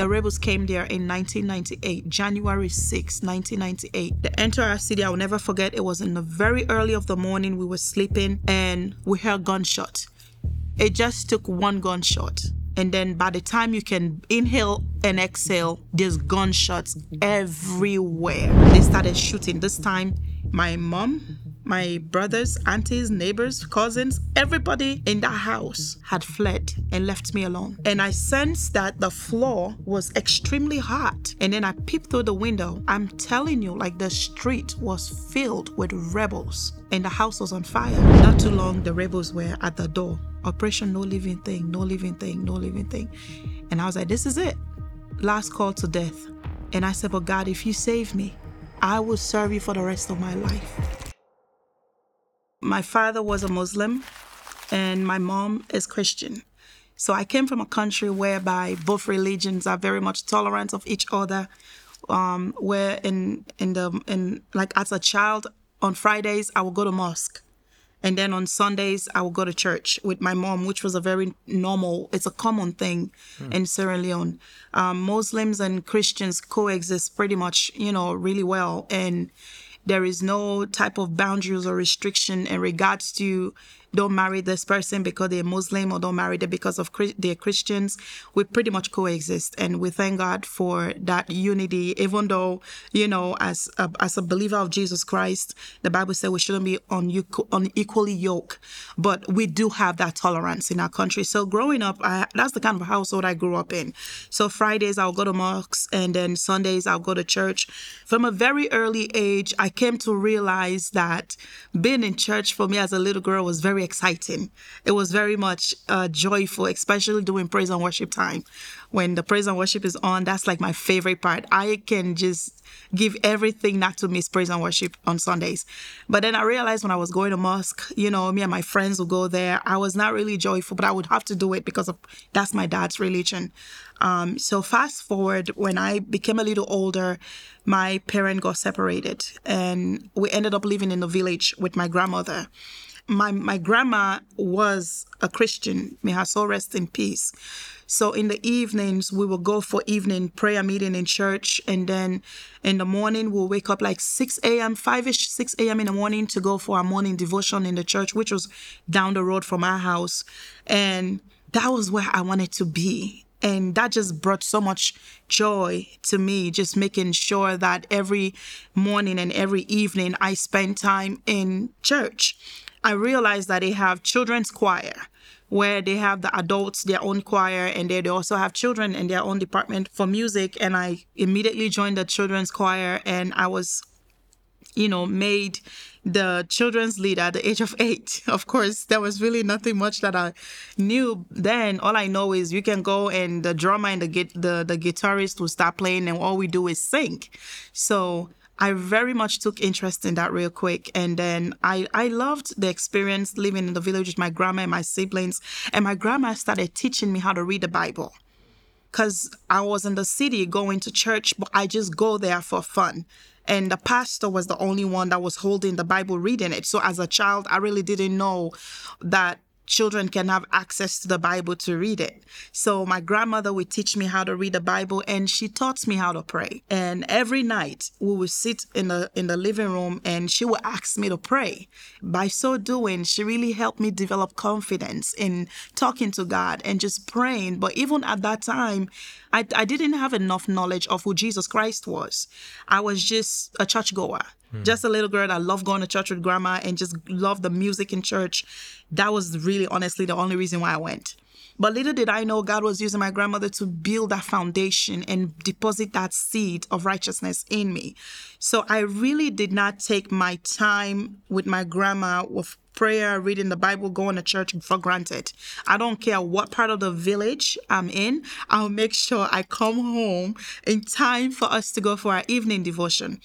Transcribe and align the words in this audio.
The 0.00 0.08
rebels 0.08 0.38
came 0.38 0.64
there 0.64 0.84
in 0.84 1.06
1998, 1.06 2.08
January 2.08 2.70
6, 2.70 3.20
1998. 3.20 4.22
They 4.22 4.30
entered 4.38 4.62
our 4.62 4.78
city. 4.78 5.04
I 5.04 5.10
will 5.10 5.18
never 5.18 5.38
forget. 5.38 5.74
It 5.74 5.84
was 5.84 6.00
in 6.00 6.14
the 6.14 6.22
very 6.22 6.64
early 6.70 6.94
of 6.94 7.06
the 7.06 7.18
morning. 7.18 7.58
We 7.58 7.66
were 7.66 7.76
sleeping 7.76 8.40
and 8.48 8.94
we 9.04 9.18
heard 9.18 9.44
gunshots. 9.44 10.08
It 10.78 10.94
just 10.94 11.28
took 11.28 11.46
one 11.46 11.80
gunshot. 11.80 12.40
And 12.78 12.92
then 12.92 13.12
by 13.12 13.28
the 13.28 13.42
time 13.42 13.74
you 13.74 13.82
can 13.82 14.22
inhale 14.30 14.82
and 15.04 15.20
exhale, 15.20 15.80
there's 15.92 16.16
gunshots 16.16 16.96
everywhere. 17.20 18.50
They 18.70 18.80
started 18.80 19.18
shooting. 19.18 19.60
This 19.60 19.76
time, 19.76 20.14
my 20.50 20.76
mom, 20.76 21.20
my 21.70 21.98
brothers, 22.10 22.58
aunties, 22.66 23.12
neighbors, 23.12 23.64
cousins, 23.64 24.18
everybody 24.34 25.02
in 25.06 25.20
that 25.20 25.28
house 25.28 25.96
had 26.04 26.24
fled 26.24 26.72
and 26.90 27.06
left 27.06 27.32
me 27.32 27.44
alone. 27.44 27.78
And 27.84 28.02
I 28.02 28.10
sensed 28.10 28.74
that 28.74 28.98
the 28.98 29.10
floor 29.10 29.76
was 29.84 30.12
extremely 30.16 30.78
hot. 30.78 31.32
And 31.40 31.52
then 31.52 31.62
I 31.62 31.72
peeped 31.86 32.10
through 32.10 32.24
the 32.24 32.34
window. 32.34 32.82
I'm 32.88 33.06
telling 33.06 33.62
you, 33.62 33.72
like 33.72 33.98
the 33.98 34.10
street 34.10 34.74
was 34.80 35.30
filled 35.32 35.76
with 35.78 35.92
rebels 36.12 36.72
and 36.90 37.04
the 37.04 37.08
house 37.08 37.38
was 37.38 37.52
on 37.52 37.62
fire. 37.62 38.00
Not 38.20 38.40
too 38.40 38.50
long, 38.50 38.82
the 38.82 38.92
rebels 38.92 39.32
were 39.32 39.56
at 39.60 39.76
the 39.76 39.86
door. 39.86 40.18
Operation 40.42 40.92
No 40.92 41.00
Living 41.00 41.38
Thing, 41.42 41.70
No 41.70 41.78
Living 41.78 42.16
Thing, 42.16 42.44
No 42.44 42.54
Living 42.54 42.88
Thing. 42.88 43.08
And 43.70 43.80
I 43.80 43.86
was 43.86 43.94
like, 43.94 44.08
this 44.08 44.26
is 44.26 44.38
it. 44.38 44.56
Last 45.20 45.52
call 45.52 45.72
to 45.74 45.86
death. 45.86 46.26
And 46.72 46.84
I 46.84 46.90
said, 46.90 47.12
but 47.12 47.26
God, 47.26 47.46
if 47.46 47.64
you 47.64 47.72
save 47.72 48.12
me, 48.12 48.34
I 48.82 48.98
will 48.98 49.16
serve 49.16 49.52
you 49.52 49.60
for 49.60 49.74
the 49.74 49.82
rest 49.82 50.10
of 50.10 50.18
my 50.18 50.34
life. 50.34 50.99
My 52.60 52.82
father 52.82 53.22
was 53.22 53.42
a 53.42 53.48
Muslim 53.48 54.04
and 54.70 55.06
my 55.06 55.18
mom 55.18 55.64
is 55.72 55.86
Christian. 55.86 56.42
So 56.94 57.14
I 57.14 57.24
came 57.24 57.46
from 57.46 57.60
a 57.60 57.66
country 57.66 58.10
whereby 58.10 58.76
both 58.84 59.08
religions 59.08 59.66
are 59.66 59.78
very 59.78 60.00
much 60.00 60.26
tolerant 60.26 60.74
of 60.74 60.86
each 60.86 61.06
other. 61.10 61.48
Um, 62.08 62.54
where 62.58 62.98
in 63.02 63.44
in 63.58 63.74
the 63.74 64.00
in 64.06 64.42
like 64.54 64.72
as 64.74 64.90
a 64.90 64.98
child 64.98 65.46
on 65.80 65.94
Fridays 65.94 66.50
I 66.56 66.62
would 66.62 66.74
go 66.74 66.84
to 66.84 66.90
mosque, 66.90 67.42
and 68.02 68.16
then 68.16 68.32
on 68.32 68.46
Sundays 68.46 69.06
I 69.14 69.20
would 69.20 69.34
go 69.34 69.44
to 69.44 69.52
church 69.52 70.00
with 70.02 70.20
my 70.20 70.32
mom, 70.32 70.64
which 70.64 70.82
was 70.82 70.94
a 70.94 71.00
very 71.00 71.34
normal. 71.46 72.08
It's 72.12 72.26
a 72.26 72.30
common 72.30 72.72
thing 72.72 73.12
in 73.52 73.66
Sierra 73.66 73.98
Leone. 73.98 74.40
Um, 74.72 75.02
Muslims 75.02 75.60
and 75.60 75.84
Christians 75.84 76.40
coexist 76.40 77.16
pretty 77.16 77.36
much, 77.36 77.70
you 77.74 77.92
know, 77.92 78.14
really 78.14 78.42
well, 78.42 78.86
and 78.90 79.30
there 79.86 80.04
is 80.04 80.22
no 80.22 80.64
type 80.66 80.98
of 80.98 81.16
boundaries 81.16 81.66
or 81.66 81.74
restriction 81.74 82.46
in 82.46 82.60
regards 82.60 83.12
to 83.12 83.54
don't 83.94 84.14
marry 84.14 84.40
this 84.40 84.64
person 84.64 85.02
because 85.02 85.30
they're 85.30 85.44
Muslim 85.44 85.92
or 85.92 85.98
don't 85.98 86.16
marry 86.16 86.36
them 86.36 86.50
because 86.50 86.78
of 86.78 86.90
they're 87.18 87.34
Christians. 87.34 87.98
We 88.34 88.44
pretty 88.44 88.70
much 88.70 88.90
coexist, 88.90 89.54
and 89.58 89.80
we 89.80 89.90
thank 89.90 90.18
God 90.18 90.46
for 90.46 90.92
that 90.96 91.30
unity. 91.30 91.94
Even 92.00 92.28
though 92.28 92.60
you 92.92 93.08
know, 93.08 93.36
as 93.40 93.68
a, 93.78 93.90
as 94.00 94.16
a 94.16 94.22
believer 94.22 94.56
of 94.56 94.70
Jesus 94.70 95.04
Christ, 95.04 95.54
the 95.82 95.90
Bible 95.90 96.14
says 96.14 96.30
we 96.30 96.38
shouldn't 96.38 96.64
be 96.64 96.78
unequal, 96.90 97.48
unequally 97.52 98.12
yoked, 98.12 98.58
but 98.96 99.26
we 99.32 99.46
do 99.46 99.68
have 99.68 99.96
that 99.98 100.16
tolerance 100.16 100.70
in 100.70 100.80
our 100.80 100.88
country. 100.88 101.24
So 101.24 101.46
growing 101.46 101.82
up, 101.82 101.98
I, 102.00 102.26
that's 102.34 102.52
the 102.52 102.60
kind 102.60 102.80
of 102.80 102.86
household 102.86 103.24
I 103.24 103.34
grew 103.34 103.56
up 103.56 103.72
in. 103.72 103.92
So 104.30 104.48
Fridays 104.48 104.98
I'll 104.98 105.12
go 105.12 105.24
to 105.24 105.32
mosques, 105.32 105.88
and 105.92 106.14
then 106.14 106.36
Sundays 106.36 106.86
I'll 106.86 106.98
go 106.98 107.14
to 107.14 107.24
church. 107.24 107.66
From 108.06 108.24
a 108.24 108.30
very 108.30 108.70
early 108.72 109.10
age, 109.14 109.54
I 109.58 109.68
came 109.68 109.98
to 109.98 110.14
realize 110.14 110.90
that 110.90 111.36
being 111.78 112.02
in 112.02 112.16
church 112.16 112.54
for 112.54 112.68
me 112.68 112.78
as 112.78 112.92
a 112.92 112.98
little 112.98 113.22
girl 113.22 113.44
was 113.44 113.60
very 113.60 113.79
exciting. 113.82 114.50
It 114.84 114.92
was 114.92 115.12
very 115.12 115.36
much 115.36 115.74
uh, 115.88 116.08
joyful, 116.08 116.66
especially 116.66 117.22
during 117.22 117.48
praise 117.48 117.70
and 117.70 117.82
worship 117.82 118.10
time. 118.10 118.44
When 118.90 119.14
the 119.14 119.22
praise 119.22 119.46
and 119.46 119.56
worship 119.56 119.84
is 119.84 119.96
on, 119.96 120.24
that's 120.24 120.46
like 120.46 120.60
my 120.60 120.72
favorite 120.72 121.22
part. 121.22 121.44
I 121.52 121.82
can 121.86 122.14
just 122.14 122.62
give 122.94 123.16
everything 123.22 123.78
not 123.78 123.96
to 123.98 124.08
miss 124.08 124.28
praise 124.28 124.50
and 124.50 124.60
worship 124.62 124.96
on 125.06 125.18
Sundays. 125.18 125.64
But 126.08 126.22
then 126.22 126.34
I 126.34 126.42
realized 126.42 126.82
when 126.82 126.90
I 126.90 126.96
was 126.96 127.10
going 127.10 127.30
to 127.30 127.36
mosque, 127.36 127.92
you 127.96 128.10
know, 128.10 128.30
me 128.32 128.42
and 128.42 128.50
my 128.50 128.62
friends 128.62 128.98
would 128.98 129.08
go 129.08 129.28
there. 129.28 129.60
I 129.64 129.76
was 129.76 129.94
not 129.94 130.12
really 130.12 130.36
joyful, 130.36 130.76
but 130.76 130.84
I 130.84 130.92
would 130.92 131.06
have 131.06 131.24
to 131.24 131.36
do 131.36 131.52
it 131.52 131.64
because 131.64 131.88
of 131.88 131.98
that's 132.32 132.54
my 132.54 132.66
dad's 132.66 132.98
religion. 132.98 133.52
Um, 134.00 134.38
so 134.38 134.62
fast 134.62 135.02
forward, 135.02 135.48
when 135.56 135.76
I 135.76 135.98
became 135.98 136.38
a 136.38 136.44
little 136.44 136.64
older, 136.68 137.18
my 137.66 137.98
parent 138.06 138.40
got 138.40 138.56
separated, 138.56 139.24
and 139.44 140.08
we 140.14 140.30
ended 140.30 140.54
up 140.54 140.64
living 140.64 140.90
in 140.90 141.00
the 141.00 141.06
village 141.06 141.54
with 141.58 141.76
my 141.76 141.86
grandmother. 141.86 142.48
My 143.06 143.32
my 143.32 143.58
grandma 143.58 144.20
was 144.36 145.06
a 145.20 145.28
Christian. 145.28 145.96
May 146.02 146.12
her 146.12 146.24
soul 146.24 146.46
rest 146.46 146.74
in 146.74 146.86
peace. 146.86 147.32
So 147.86 148.12
in 148.12 148.28
the 148.28 148.38
evenings, 148.46 149.12
we 149.12 149.26
will 149.26 149.38
go 149.38 149.60
for 149.60 149.82
evening 149.86 150.28
prayer 150.28 150.62
meeting 150.62 150.94
in 150.94 151.04
church, 151.04 151.60
and 151.66 151.88
then 151.88 152.22
in 152.62 152.78
the 152.78 152.84
morning 152.84 153.32
we'll 153.32 153.48
wake 153.48 153.68
up 153.68 153.82
like 153.82 153.98
6 153.98 154.38
a.m., 154.44 154.76
5ish, 154.76 155.26
6 155.26 155.56
a.m. 155.58 155.80
in 155.80 155.86
the 155.86 155.92
morning 155.92 156.28
to 156.28 156.40
go 156.40 156.56
for 156.56 156.76
our 156.76 156.84
morning 156.84 157.16
devotion 157.16 157.66
in 157.66 157.74
the 157.74 157.82
church, 157.82 158.14
which 158.14 158.30
was 158.30 158.48
down 158.88 159.14
the 159.14 159.24
road 159.24 159.44
from 159.44 159.64
our 159.64 159.78
house, 159.78 160.22
and 160.68 161.20
that 161.50 161.68
was 161.68 161.90
where 161.90 162.06
I 162.12 162.20
wanted 162.20 162.52
to 162.52 162.64
be 162.64 163.26
and 163.42 163.74
that 163.74 163.92
just 163.92 164.20
brought 164.20 164.42
so 164.42 164.60
much 164.60 164.94
joy 165.28 165.86
to 166.02 166.18
me 166.18 166.50
just 166.50 166.76
making 166.76 167.12
sure 167.12 167.56
that 167.56 167.86
every 167.90 168.34
morning 168.74 169.18
and 169.18 169.32
every 169.32 169.62
evening 169.62 170.14
i 170.20 170.34
spend 170.34 170.76
time 170.76 171.22
in 171.26 171.70
church 171.82 172.36
i 172.84 172.92
realized 172.92 173.48
that 173.48 173.60
they 173.60 173.72
have 173.72 174.02
children's 174.02 174.50
choir 174.50 174.94
where 175.48 175.82
they 175.82 175.96
have 175.96 176.22
the 176.22 176.34
adults 176.36 176.84
their 176.84 177.02
own 177.02 177.20
choir 177.20 177.66
and 177.66 177.90
they, 177.90 178.00
they 178.00 178.08
also 178.08 178.36
have 178.36 178.52
children 178.52 178.94
in 178.94 179.08
their 179.08 179.22
own 179.22 179.38
department 179.38 179.88
for 179.92 180.06
music 180.06 180.56
and 180.60 180.76
i 180.76 180.98
immediately 181.16 181.68
joined 181.68 181.96
the 181.96 182.04
children's 182.04 182.50
choir 182.50 183.00
and 183.04 183.32
i 183.34 183.46
was 183.46 183.82
you 184.74 184.88
know, 184.88 185.06
made 185.06 185.60
the 186.04 186.46
children's 186.48 186.98
leader 186.98 187.22
at 187.22 187.34
the 187.34 187.48
age 187.48 187.60
of 187.60 187.74
eight. 187.78 188.22
Of 188.28 188.46
course, 188.46 188.84
there 188.84 189.00
was 189.00 189.20
really 189.20 189.42
nothing 189.42 189.76
much 189.76 190.00
that 190.00 190.14
I 190.14 190.32
knew 190.76 191.26
then. 191.30 191.80
All 191.80 191.96
I 191.96 192.06
know 192.06 192.32
is 192.32 192.52
you 192.52 192.62
can 192.62 192.82
go 192.82 193.10
and 193.10 193.42
the 193.42 193.54
drummer 193.54 193.88
and 193.88 194.02
the 194.02 194.08
the, 194.34 194.64
the 194.66 194.78
guitarist 194.78 195.40
will 195.40 195.48
start 195.48 195.76
playing, 195.76 196.08
and 196.08 196.18
all 196.18 196.36
we 196.36 196.46
do 196.46 196.66
is 196.68 196.80
sing. 196.80 197.22
So 197.72 198.30
I 198.60 198.72
very 198.74 199.14
much 199.14 199.38
took 199.38 199.60
interest 199.60 200.04
in 200.04 200.14
that 200.16 200.32
real 200.32 200.50
quick. 200.50 200.90
And 200.94 201.16
then 201.16 201.54
I, 201.62 201.86
I 201.94 202.08
loved 202.08 202.60
the 202.60 202.68
experience 202.68 203.38
living 203.38 203.66
in 203.66 203.74
the 203.74 203.80
village 203.80 204.08
with 204.08 204.18
my 204.18 204.30
grandma 204.30 204.62
and 204.62 204.70
my 204.70 204.82
siblings. 204.82 205.40
And 205.72 205.84
my 205.84 205.94
grandma 205.94 206.34
started 206.34 206.74
teaching 206.74 207.12
me 207.12 207.20
how 207.20 207.32
to 207.32 207.42
read 207.42 207.62
the 207.62 207.68
Bible 207.68 208.12
because 208.92 209.34
I 209.48 209.62
was 209.62 209.84
in 209.84 209.94
the 209.94 210.04
city 210.04 210.44
going 210.46 210.80
to 210.80 210.92
church, 210.92 211.34
but 211.38 211.48
I 211.54 211.66
just 211.66 211.96
go 211.96 212.18
there 212.18 212.42
for 212.42 212.60
fun. 212.60 213.06
And 213.46 213.70
the 213.70 213.76
pastor 213.76 214.28
was 214.28 214.46
the 214.46 214.58
only 214.58 214.84
one 214.84 215.08
that 215.08 215.22
was 215.22 215.36
holding 215.36 215.76
the 215.76 215.84
Bible, 215.84 216.18
reading 216.18 216.52
it. 216.52 216.66
So 216.66 216.80
as 216.82 216.98
a 216.98 217.06
child, 217.06 217.46
I 217.50 217.56
really 217.56 217.82
didn't 217.82 218.16
know 218.16 218.52
that 219.00 219.40
children 219.70 220.08
can 220.08 220.28
have 220.28 220.44
access 220.52 220.98
to 220.98 221.08
the 221.08 221.18
Bible 221.18 221.54
to 221.54 221.78
read 221.78 222.00
it. 222.00 222.24
So 222.52 222.84
my 222.84 223.00
grandmother 223.00 223.52
would 223.52 223.70
teach 223.70 223.96
me 223.96 224.06
how 224.06 224.24
to 224.24 224.34
read 224.34 224.52
the 224.52 224.60
Bible 224.60 225.02
and 225.06 225.30
she 225.30 225.48
taught 225.48 225.86
me 225.86 225.94
how 225.94 226.12
to 226.12 226.22
pray. 226.22 226.62
And 226.68 227.06
every 227.08 227.44
night 227.44 227.90
we 228.00 228.14
would 228.16 228.30
sit 228.30 228.66
in 228.74 228.88
the 228.88 229.10
in 229.14 229.28
the 229.28 229.36
living 229.36 229.72
room 229.72 230.00
and 230.04 230.30
she 230.30 230.44
would 230.44 230.60
ask 230.64 230.98
me 230.98 231.08
to 231.08 231.16
pray. 231.16 231.68
By 232.02 232.26
so 232.26 232.58
doing, 232.58 233.04
she 233.04 233.22
really 233.22 233.52
helped 233.52 233.78
me 233.78 233.92
develop 233.92 234.34
confidence 234.34 235.14
in 235.14 235.48
talking 235.76 236.10
to 236.12 236.24
God 236.24 236.60
and 236.64 236.80
just 236.80 237.06
praying. 237.06 237.60
But 237.60 237.74
even 237.76 238.02
at 238.02 238.22
that 238.22 238.42
time, 238.42 238.90
I, 239.32 239.46
I 239.54 239.64
didn't 239.64 239.92
have 239.92 240.12
enough 240.12 240.48
knowledge 240.48 240.88
of 240.88 241.04
who 241.04 241.14
Jesus 241.14 241.46
Christ 241.46 241.86
was. 241.86 242.26
I 242.66 242.80
was 242.80 243.04
just 243.04 243.56
a 243.60 243.66
churchgoer. 243.66 244.22
Hmm. 244.50 244.62
Just 244.64 244.84
a 244.84 244.88
little 244.88 245.08
girl 245.08 245.28
that 245.28 245.42
loved 245.42 245.64
going 245.64 245.80
to 245.80 245.86
church 245.86 246.10
with 246.10 246.22
grandma 246.22 246.60
and 246.62 246.76
just 246.76 246.96
loved 247.08 247.42
the 247.42 247.50
music 247.50 247.92
in 247.92 248.02
church. 248.02 248.44
That 248.90 249.12
was 249.12 249.38
really 249.38 249.66
honestly 249.66 250.06
the 250.06 250.16
only 250.16 250.36
reason 250.36 250.60
why 250.60 250.74
I 250.74 250.76
went. 250.76 251.16
But 251.58 251.74
little 251.74 251.92
did 251.92 252.08
I 252.08 252.24
know 252.24 252.42
God 252.42 252.64
was 252.64 252.80
using 252.80 253.00
my 253.00 253.10
grandmother 253.10 253.50
to 253.50 253.66
build 253.66 254.10
that 254.10 254.24
foundation 254.24 255.02
and 255.02 255.38
deposit 255.40 255.92
that 255.92 256.14
seed 256.14 256.66
of 256.70 256.86
righteousness 256.86 257.44
in 257.50 257.74
me. 257.74 257.94
So 258.38 258.64
I 258.66 258.78
really 258.78 259.28
did 259.28 259.52
not 259.52 259.78
take 259.78 260.10
my 260.10 260.36
time 260.36 261.18
with 261.28 261.44
my 261.44 261.64
grandma 261.64 262.24
with 262.28 262.56
prayer, 262.74 263.20
reading 263.20 263.50
the 263.50 263.58
Bible, 263.58 263.90
going 263.90 264.16
to 264.16 264.22
church 264.22 264.54
for 264.62 264.78
granted. 264.78 265.34
I 265.66 265.76
don't 265.76 266.00
care 266.00 266.22
what 266.22 266.50
part 266.50 266.70
of 266.70 266.80
the 266.80 266.90
village 266.90 267.58
I'm 267.68 267.90
in, 267.90 268.22
I'll 268.48 268.70
make 268.70 268.94
sure 268.94 269.28
I 269.30 269.42
come 269.42 269.76
home 269.76 270.36
in 270.66 270.80
time 270.80 271.30
for 271.30 271.44
us 271.52 271.72
to 271.72 271.82
go 271.82 271.94
for 271.96 272.14
our 272.14 272.24
evening 272.26 272.62
devotion. 272.62 273.20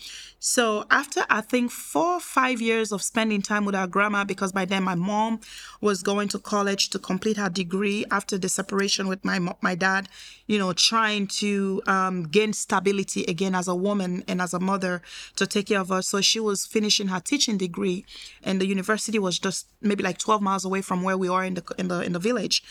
So 0.47 0.85
after 0.91 1.25
I 1.27 1.41
think 1.41 1.71
four 1.71 2.17
or 2.17 2.19
five 2.19 2.61
years 2.61 2.91
of 2.91 3.01
spending 3.01 3.41
time 3.41 3.65
with 3.65 3.73
our 3.73 3.87
grandma, 3.87 4.25
because 4.25 4.51
by 4.51 4.65
then 4.65 4.83
my 4.83 4.93
mom 4.93 5.39
was 5.81 6.03
going 6.03 6.27
to 6.29 6.37
college 6.37 6.91
to 6.91 6.99
complete 6.99 7.37
her 7.37 7.49
degree 7.49 8.05
after 8.11 8.37
the 8.37 8.47
separation 8.47 9.07
with 9.07 9.25
my 9.25 9.39
my 9.61 9.73
dad, 9.73 10.07
you 10.45 10.59
know, 10.59 10.71
trying 10.71 11.25
to 11.41 11.81
um, 11.87 12.27
gain 12.27 12.53
stability 12.53 13.23
again 13.23 13.55
as 13.55 13.67
a 13.67 13.73
woman 13.73 14.23
and 14.27 14.39
as 14.39 14.53
a 14.53 14.59
mother 14.59 15.01
to 15.35 15.47
take 15.47 15.65
care 15.65 15.79
of 15.79 15.91
us. 15.91 16.07
So 16.09 16.21
she 16.21 16.39
was 16.39 16.67
finishing 16.67 17.07
her 17.07 17.19
teaching 17.19 17.57
degree, 17.57 18.05
and 18.43 18.61
the 18.61 18.67
university 18.67 19.17
was 19.17 19.39
just 19.39 19.65
maybe 19.81 20.03
like 20.03 20.19
12 20.19 20.43
miles 20.43 20.63
away 20.63 20.83
from 20.83 21.01
where 21.01 21.17
we 21.17 21.27
are 21.27 21.43
in 21.43 21.55
the 21.55 21.63
in 21.79 21.87
the 21.87 22.01
in 22.01 22.13
the 22.13 22.19
village. 22.19 22.61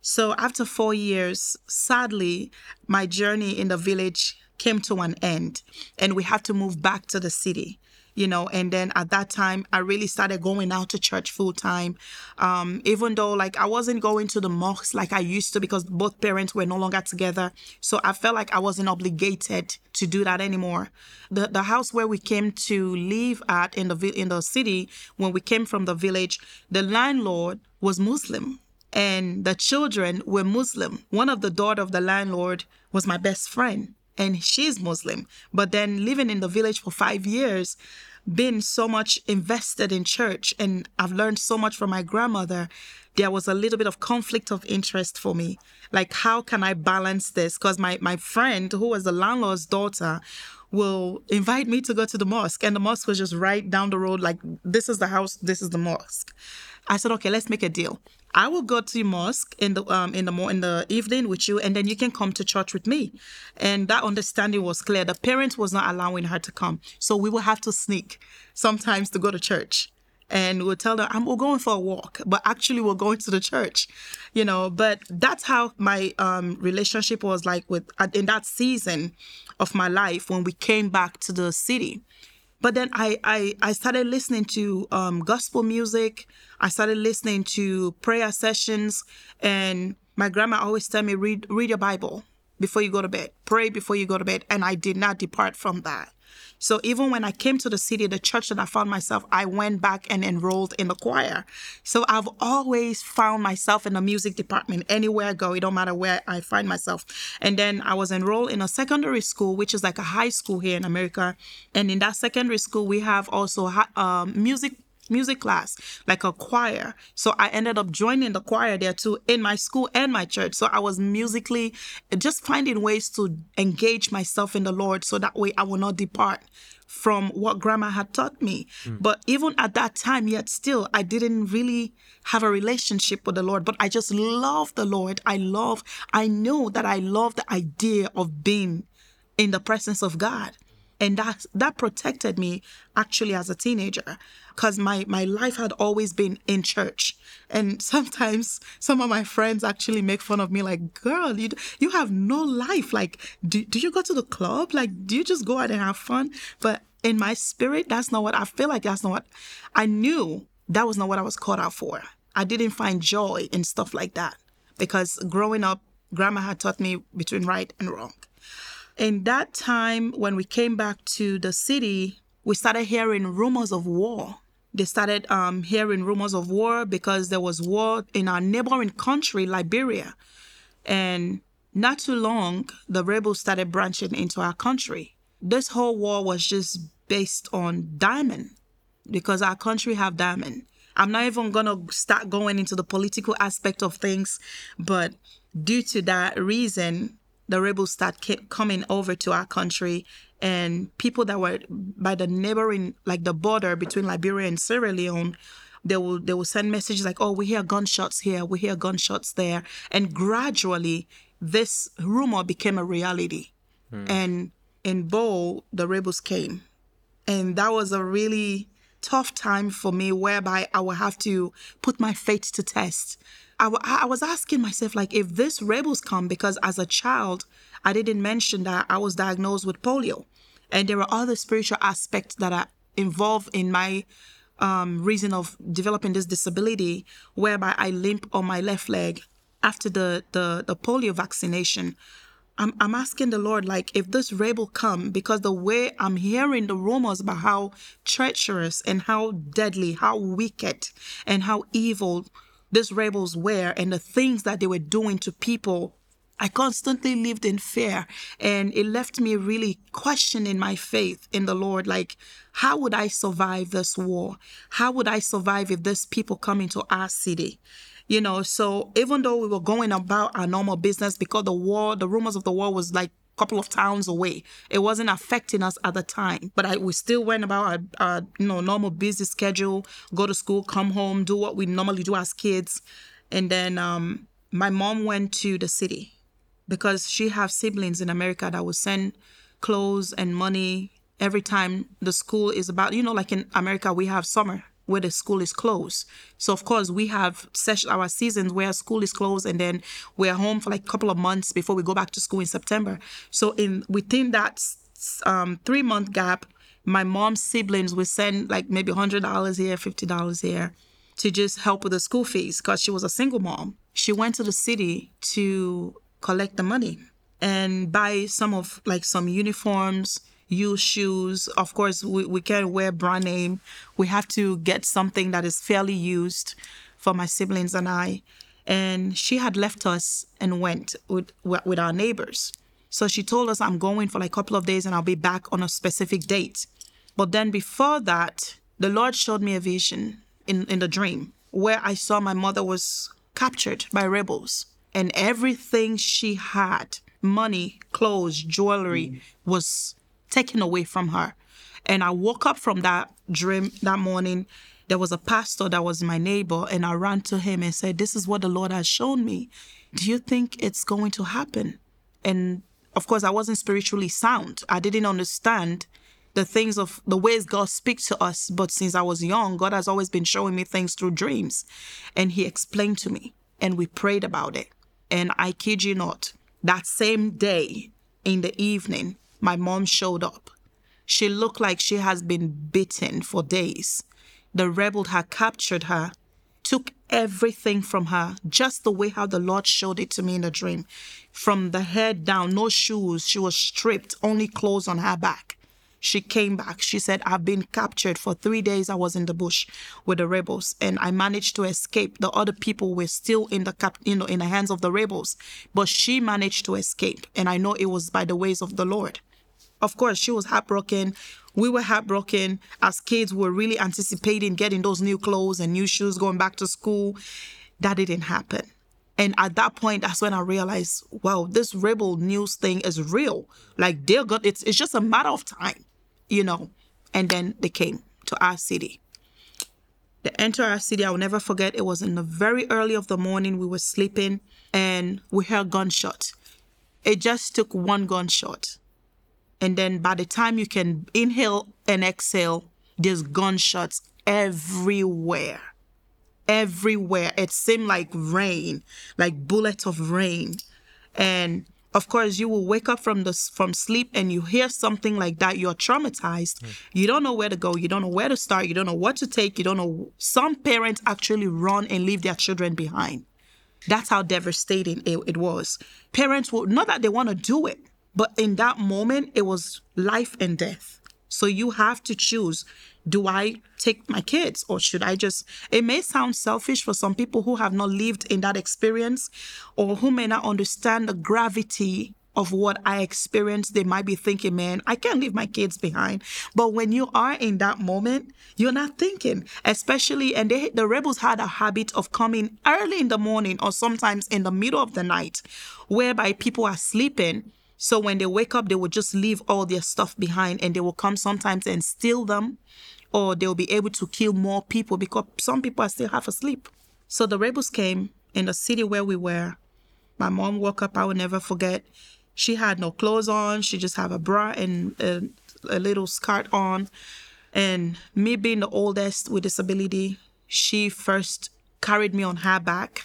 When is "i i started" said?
83.22-84.06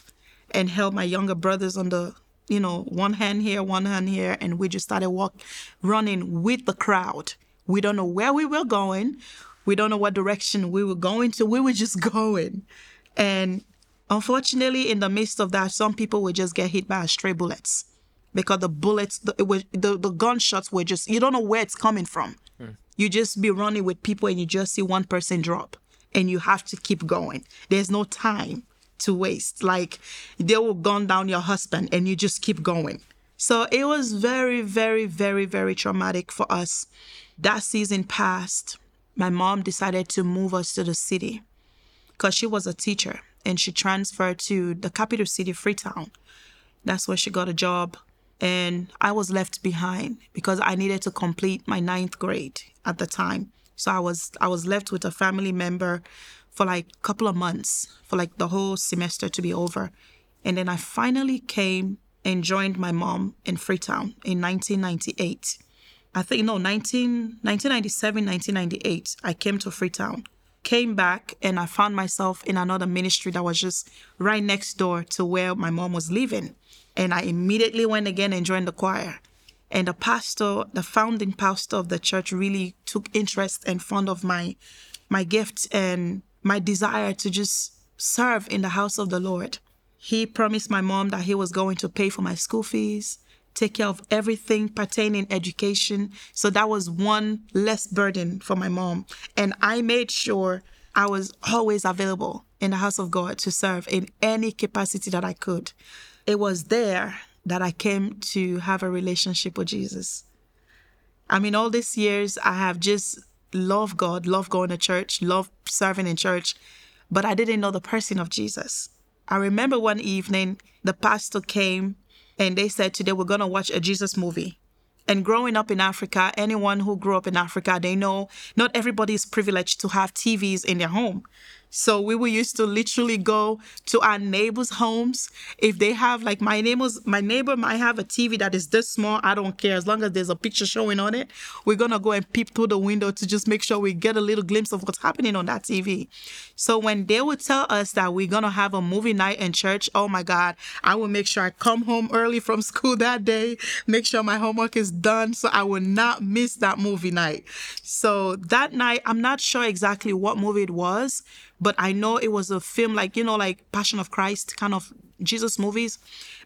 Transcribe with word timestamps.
and 0.49 0.69
held 0.69 0.95
my 0.95 1.03
younger 1.03 1.35
brothers 1.35 1.77
on 1.77 1.89
the 1.89 2.15
you 2.53 2.59
know, 2.59 2.83
one 2.83 3.13
hand 3.13 3.41
here, 3.41 3.63
one 3.63 3.85
hand 3.85 4.07
here, 4.07 4.37
and 4.39 4.59
we 4.59 4.69
just 4.69 4.85
started 4.85 5.09
walk, 5.09 5.33
running 5.81 6.43
with 6.43 6.65
the 6.67 6.73
crowd. 6.73 7.33
We 7.65 7.81
don't 7.81 7.95
know 7.95 8.05
where 8.05 8.31
we 8.31 8.45
were 8.45 8.63
going. 8.63 9.17
We 9.65 9.75
don't 9.75 9.89
know 9.89 9.97
what 9.97 10.13
direction 10.13 10.71
we 10.71 10.83
were 10.83 10.95
going 10.95 11.31
to. 11.31 11.45
We 11.47 11.59
were 11.59 11.73
just 11.73 11.99
going. 12.13 12.61
And 13.17 13.63
unfortunately, 14.09 14.91
in 14.91 14.99
the 14.99 15.09
midst 15.09 15.39
of 15.39 15.51
that, 15.51 15.71
some 15.71 15.95
people 15.95 16.21
would 16.23 16.35
just 16.35 16.53
get 16.53 16.69
hit 16.69 16.87
by 16.87 17.07
stray 17.07 17.33
bullets 17.33 17.85
because 18.35 18.59
the 18.59 18.69
bullets, 18.69 19.17
the, 19.17 19.33
the, 19.71 19.97
the 19.97 20.11
gunshots 20.11 20.71
were 20.71 20.83
just, 20.83 21.09
you 21.09 21.19
don't 21.19 21.33
know 21.33 21.39
where 21.39 21.61
it's 21.61 21.75
coming 21.75 22.05
from. 22.05 22.35
Mm. 22.61 22.77
You 22.97 23.09
just 23.09 23.41
be 23.41 23.49
running 23.49 23.83
with 23.83 24.03
people 24.03 24.29
and 24.29 24.39
you 24.39 24.45
just 24.45 24.73
see 24.73 24.83
one 24.83 25.05
person 25.05 25.41
drop 25.41 25.75
and 26.13 26.29
you 26.29 26.37
have 26.39 26.63
to 26.65 26.77
keep 26.77 27.07
going. 27.07 27.45
There's 27.69 27.89
no 27.89 28.03
time 28.03 28.63
to 28.99 29.13
waste. 29.13 29.63
Like 29.63 29.99
they 30.37 30.57
will 30.57 30.73
gun 30.73 31.07
down 31.07 31.29
your 31.29 31.41
husband 31.41 31.89
and 31.91 32.07
you 32.07 32.15
just 32.15 32.41
keep 32.41 32.61
going. 32.63 33.01
So 33.37 33.67
it 33.71 33.85
was 33.85 34.13
very, 34.13 34.61
very, 34.61 35.05
very, 35.05 35.45
very 35.45 35.75
traumatic 35.75 36.31
for 36.31 36.49
us. 36.51 36.85
That 37.37 37.63
season 37.63 38.03
passed. 38.05 38.77
My 39.15 39.29
mom 39.29 39.63
decided 39.63 40.07
to 40.09 40.23
move 40.23 40.53
us 40.53 40.73
to 40.73 40.83
the 40.83 40.93
city 40.93 41.41
because 42.13 42.33
she 42.33 42.45
was 42.45 42.65
a 42.65 42.73
teacher 42.73 43.19
and 43.45 43.59
she 43.59 43.71
transferred 43.71 44.39
to 44.39 44.73
the 44.73 44.89
capital 44.89 45.25
city, 45.25 45.51
Freetown. 45.51 46.11
That's 46.85 47.07
where 47.07 47.17
she 47.17 47.29
got 47.29 47.49
a 47.49 47.53
job. 47.53 47.97
And 48.39 48.87
I 48.99 49.11
was 49.11 49.29
left 49.29 49.61
behind 49.61 50.17
because 50.33 50.59
I 50.63 50.75
needed 50.75 51.01
to 51.03 51.11
complete 51.11 51.67
my 51.67 51.79
ninth 51.79 52.19
grade 52.19 52.61
at 52.85 52.97
the 52.97 53.05
time. 53.07 53.51
So 53.75 53.91
I 53.91 53.99
was 53.99 54.31
I 54.39 54.47
was 54.47 54.65
left 54.65 54.91
with 54.91 55.03
a 55.05 55.11
family 55.11 55.51
member 55.51 56.01
for 56.53 56.65
like 56.65 56.87
a 56.87 57.01
couple 57.01 57.27
of 57.27 57.35
months, 57.35 57.87
for 58.03 58.15
like 58.15 58.37
the 58.37 58.49
whole 58.49 58.77
semester 58.77 59.29
to 59.29 59.41
be 59.41 59.53
over. 59.53 59.91
And 60.45 60.57
then 60.57 60.69
I 60.69 60.77
finally 60.77 61.39
came 61.39 61.97
and 62.23 62.43
joined 62.43 62.77
my 62.77 62.91
mom 62.91 63.35
in 63.45 63.57
Freetown 63.57 64.15
in 64.23 64.41
1998. 64.41 65.57
I 66.15 66.21
think, 66.21 66.45
no, 66.45 66.57
19, 66.57 67.39
1997, 67.41 68.25
1998, 68.25 69.15
I 69.23 69.33
came 69.33 69.57
to 69.59 69.71
Freetown 69.71 70.23
came 70.63 70.95
back 70.95 71.35
and 71.41 71.59
I 71.59 71.65
found 71.65 71.95
myself 71.95 72.43
in 72.45 72.57
another 72.57 72.87
ministry 72.87 73.31
that 73.33 73.43
was 73.43 73.59
just 73.59 73.89
right 74.17 74.43
next 74.43 74.75
door 74.75 75.03
to 75.11 75.25
where 75.25 75.55
my 75.55 75.69
mom 75.69 75.93
was 75.93 76.11
living. 76.11 76.55
And 76.95 77.13
I 77.13 77.21
immediately 77.21 77.85
went 77.85 78.07
again 78.07 78.33
and 78.33 78.45
joined 78.45 78.67
the 78.67 78.71
choir. 78.71 79.19
And 79.69 79.87
the 79.87 79.93
pastor, 79.93 80.63
the 80.73 80.83
founding 80.83 81.33
pastor 81.33 81.77
of 81.77 81.89
the 81.89 81.99
church, 81.99 82.31
really 82.31 82.75
took 82.85 83.09
interest 83.13 83.63
and 83.67 83.81
fond 83.81 84.09
of 84.09 84.23
my 84.23 84.55
my 85.09 85.23
gift 85.23 85.67
and 85.71 86.21
my 86.43 86.59
desire 86.59 87.13
to 87.13 87.29
just 87.29 87.73
serve 87.97 88.47
in 88.51 88.61
the 88.61 88.69
house 88.69 88.97
of 88.97 89.09
the 89.09 89.19
Lord. 89.19 89.59
He 89.97 90.25
promised 90.25 90.69
my 90.69 90.81
mom 90.81 91.09
that 91.09 91.21
he 91.21 91.35
was 91.35 91.51
going 91.51 91.77
to 91.77 91.89
pay 91.89 92.09
for 92.09 92.21
my 92.21 92.35
school 92.35 92.63
fees, 92.63 93.19
take 93.53 93.75
care 93.75 93.87
of 93.87 94.01
everything 94.11 94.67
pertaining 94.69 95.27
education. 95.29 96.11
So 96.33 96.49
that 96.49 96.69
was 96.69 96.89
one 96.89 97.43
less 97.53 97.87
burden 97.87 98.39
for 98.39 98.55
my 98.55 98.67
mom. 98.67 99.05
And 99.37 99.53
I 99.61 99.81
made 99.81 100.11
sure 100.11 100.63
I 100.95 101.07
was 101.07 101.33
always 101.49 101.85
available 101.85 102.45
in 102.59 102.71
the 102.71 102.77
house 102.77 102.99
of 102.99 103.11
God 103.11 103.37
to 103.39 103.51
serve 103.51 103.87
in 103.87 104.09
any 104.21 104.51
capacity 104.51 105.09
that 105.11 105.25
I 105.25 105.33
could. 105.33 105.71
It 106.25 106.39
was 106.39 106.65
there 106.65 107.19
that 107.45 107.61
I 107.61 107.71
came 107.71 108.19
to 108.19 108.59
have 108.59 108.83
a 108.83 108.89
relationship 108.89 109.57
with 109.57 109.67
Jesus. 109.67 110.23
I 111.29 111.39
mean, 111.39 111.55
all 111.55 111.69
these 111.69 111.97
years 111.97 112.37
I 112.43 112.53
have 112.53 112.79
just 112.79 113.19
loved 113.53 113.97
God, 113.97 114.25
love 114.25 114.49
going 114.49 114.69
to 114.69 114.77
church, 114.77 115.21
love 115.21 115.49
serving 115.65 116.07
in 116.07 116.15
church, 116.15 116.55
but 117.11 117.25
I 117.25 117.33
didn't 117.33 117.59
know 117.59 117.71
the 117.71 117.81
person 117.81 118.19
of 118.19 118.29
Jesus. 118.29 118.89
I 119.27 119.37
remember 119.37 119.79
one 119.79 119.99
evening 119.99 120.59
the 120.83 120.93
pastor 120.93 121.41
came 121.41 121.95
and 122.37 122.57
they 122.57 122.67
said 122.67 122.93
today 122.93 123.13
we're 123.13 123.23
going 123.23 123.39
to 123.39 123.47
watch 123.47 123.69
a 123.69 123.79
Jesus 123.79 124.17
movie. 124.17 124.59
And 125.07 125.25
growing 125.25 125.57
up 125.57 125.69
in 125.69 125.81
Africa, 125.81 126.31
anyone 126.37 126.81
who 126.81 126.95
grew 126.95 127.17
up 127.17 127.27
in 127.27 127.35
Africa, 127.35 127.77
they 127.81 127.95
know 127.95 128.29
not 128.55 128.71
everybody 128.73 129.13
is 129.13 129.25
privileged 129.25 129.81
to 129.81 129.89
have 129.89 130.13
TVs 130.13 130.63
in 130.63 130.77
their 130.77 130.87
home. 130.87 131.23
So 131.75 131.99
we 131.99 132.13
were 132.13 132.27
used 132.27 132.55
to 132.57 132.67
literally 132.67 133.17
go 133.17 133.59
to 133.87 133.99
our 134.01 134.19
neighbors' 134.19 134.69
homes. 134.69 135.31
If 135.57 135.79
they 135.79 135.93
have 135.93 136.21
like 136.21 136.39
my 136.39 136.61
neighbors, 136.61 136.99
my 137.03 137.19
neighbor 137.19 137.57
might 137.57 137.77
have 137.77 137.97
a 137.97 138.03
TV 138.03 138.37
that 138.37 138.53
is 138.53 138.67
this 138.67 138.87
small. 138.87 139.19
I 139.23 139.33
don't 139.33 139.57
care 139.57 139.75
as 139.75 139.87
long 139.87 140.03
as 140.03 140.11
there's 140.11 140.29
a 140.29 140.35
picture 140.35 140.67
showing 140.67 140.99
on 140.99 141.15
it. 141.15 141.31
We're 141.65 141.75
gonna 141.75 141.97
go 141.97 142.11
and 142.11 142.31
peep 142.31 142.53
through 142.53 142.67
the 142.67 142.77
window 142.77 143.09
to 143.09 143.25
just 143.25 143.47
make 143.47 143.63
sure 143.63 143.79
we 143.79 143.93
get 143.93 144.15
a 144.15 144.21
little 144.21 144.43
glimpse 144.43 144.71
of 144.71 144.83
what's 144.83 144.99
happening 144.99 145.35
on 145.35 145.47
that 145.47 145.63
TV. 145.63 146.09
So 146.55 146.77
when 146.77 147.07
they 147.07 147.21
would 147.21 147.39
tell 147.39 147.65
us 147.71 147.93
that 147.93 148.13
we're 148.13 148.27
gonna 148.27 148.51
have 148.51 148.75
a 148.75 148.81
movie 148.81 149.13
night 149.13 149.39
in 149.39 149.51
church, 149.51 149.89
oh 149.95 150.07
my 150.07 150.21
God, 150.21 150.55
I 150.83 150.93
will 150.93 151.07
make 151.07 151.25
sure 151.25 151.41
I 151.41 151.49
come 151.49 151.85
home 151.85 152.07
early 152.13 152.39
from 152.39 152.61
school 152.71 152.95
that 152.97 153.25
day, 153.25 153.57
make 153.87 154.05
sure 154.05 154.21
my 154.21 154.37
homework 154.37 154.77
is 154.77 154.91
done 154.91 155.33
so 155.33 155.49
I 155.51 155.63
will 155.63 155.81
not 155.81 156.21
miss 156.21 156.53
that 156.57 156.77
movie 156.77 157.09
night. 157.09 157.45
So 157.81 158.35
that 158.35 158.73
night, 158.73 159.01
I'm 159.07 159.21
not 159.21 159.41
sure 159.41 159.63
exactly 159.63 160.13
what 160.13 160.37
movie 160.37 160.61
it 160.61 160.69
was 160.69 161.23
but 161.63 161.75
I 161.77 161.93
know 161.93 162.17
it 162.17 162.31
was 162.31 162.51
a 162.51 162.59
film 162.59 162.93
like, 162.93 163.15
you 163.15 163.23
know, 163.23 163.35
like 163.37 163.71
Passion 163.71 163.97
of 163.97 164.11
Christ 164.11 164.57
kind 164.57 164.73
of 164.73 164.91
Jesus 165.21 165.57
movies. 165.57 165.97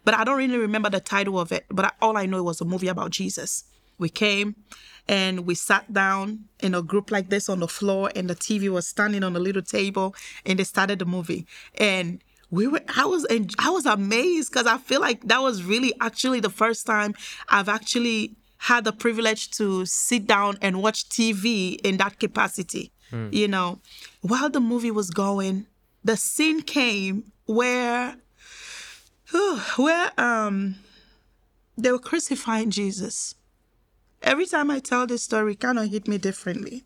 But 0.04 0.14
I 0.14 0.22
don't 0.22 0.38
really 0.38 0.58
remember 0.58 0.88
the 0.88 1.00
title 1.00 1.40
of 1.40 1.50
it. 1.50 1.66
But 1.68 1.86
I, 1.86 1.90
all 2.00 2.16
I 2.16 2.24
know 2.26 2.38
it 2.38 2.44
was 2.44 2.60
a 2.60 2.64
movie 2.64 2.86
about 2.86 3.10
Jesus. 3.10 3.64
We 3.98 4.08
came 4.08 4.54
and 5.08 5.40
we 5.40 5.56
sat 5.56 5.92
down 5.92 6.44
in 6.60 6.72
a 6.72 6.82
group 6.82 7.10
like 7.10 7.30
this 7.30 7.48
on 7.48 7.58
the 7.58 7.66
floor, 7.66 8.12
and 8.14 8.30
the 8.30 8.36
TV 8.36 8.68
was 8.68 8.86
standing 8.86 9.24
on 9.24 9.34
a 9.34 9.40
little 9.40 9.62
table, 9.62 10.14
and 10.46 10.58
they 10.58 10.64
started 10.64 11.00
the 11.00 11.06
movie. 11.06 11.46
And 11.76 12.22
we 12.50 12.66
were 12.66 12.80
i 12.96 13.04
was 13.04 13.26
and 13.26 13.54
i 13.58 13.68
was 13.68 13.84
amazed 13.84 14.50
because 14.50 14.66
i 14.66 14.78
feel 14.78 15.02
like 15.02 15.22
that 15.28 15.42
was 15.42 15.62
really 15.64 15.92
actually 16.00 16.40
the 16.40 16.48
first 16.48 16.86
time 16.86 17.14
i've 17.50 17.68
actually 17.68 18.34
had 18.56 18.84
the 18.84 18.92
privilege 18.92 19.50
to 19.50 19.84
sit 19.84 20.26
down 20.26 20.56
and 20.62 20.82
watch 20.82 21.06
tv 21.10 21.78
in 21.84 21.98
that 21.98 22.18
capacity 22.18 22.90
Mm. 23.12 23.32
You 23.32 23.48
know, 23.48 23.80
while 24.20 24.50
the 24.50 24.60
movie 24.60 24.90
was 24.90 25.10
going, 25.10 25.66
the 26.04 26.16
scene 26.16 26.62
came 26.62 27.32
where 27.46 28.16
where 29.76 30.12
um 30.20 30.76
they 31.76 31.92
were 31.92 31.98
crucifying 31.98 32.70
Jesus. 32.70 33.34
Every 34.22 34.46
time 34.46 34.70
I 34.70 34.80
tell 34.80 35.06
this 35.06 35.22
story, 35.22 35.52
it 35.52 35.60
kind 35.60 35.78
of 35.78 35.90
hit 35.90 36.08
me 36.08 36.18
differently. 36.18 36.84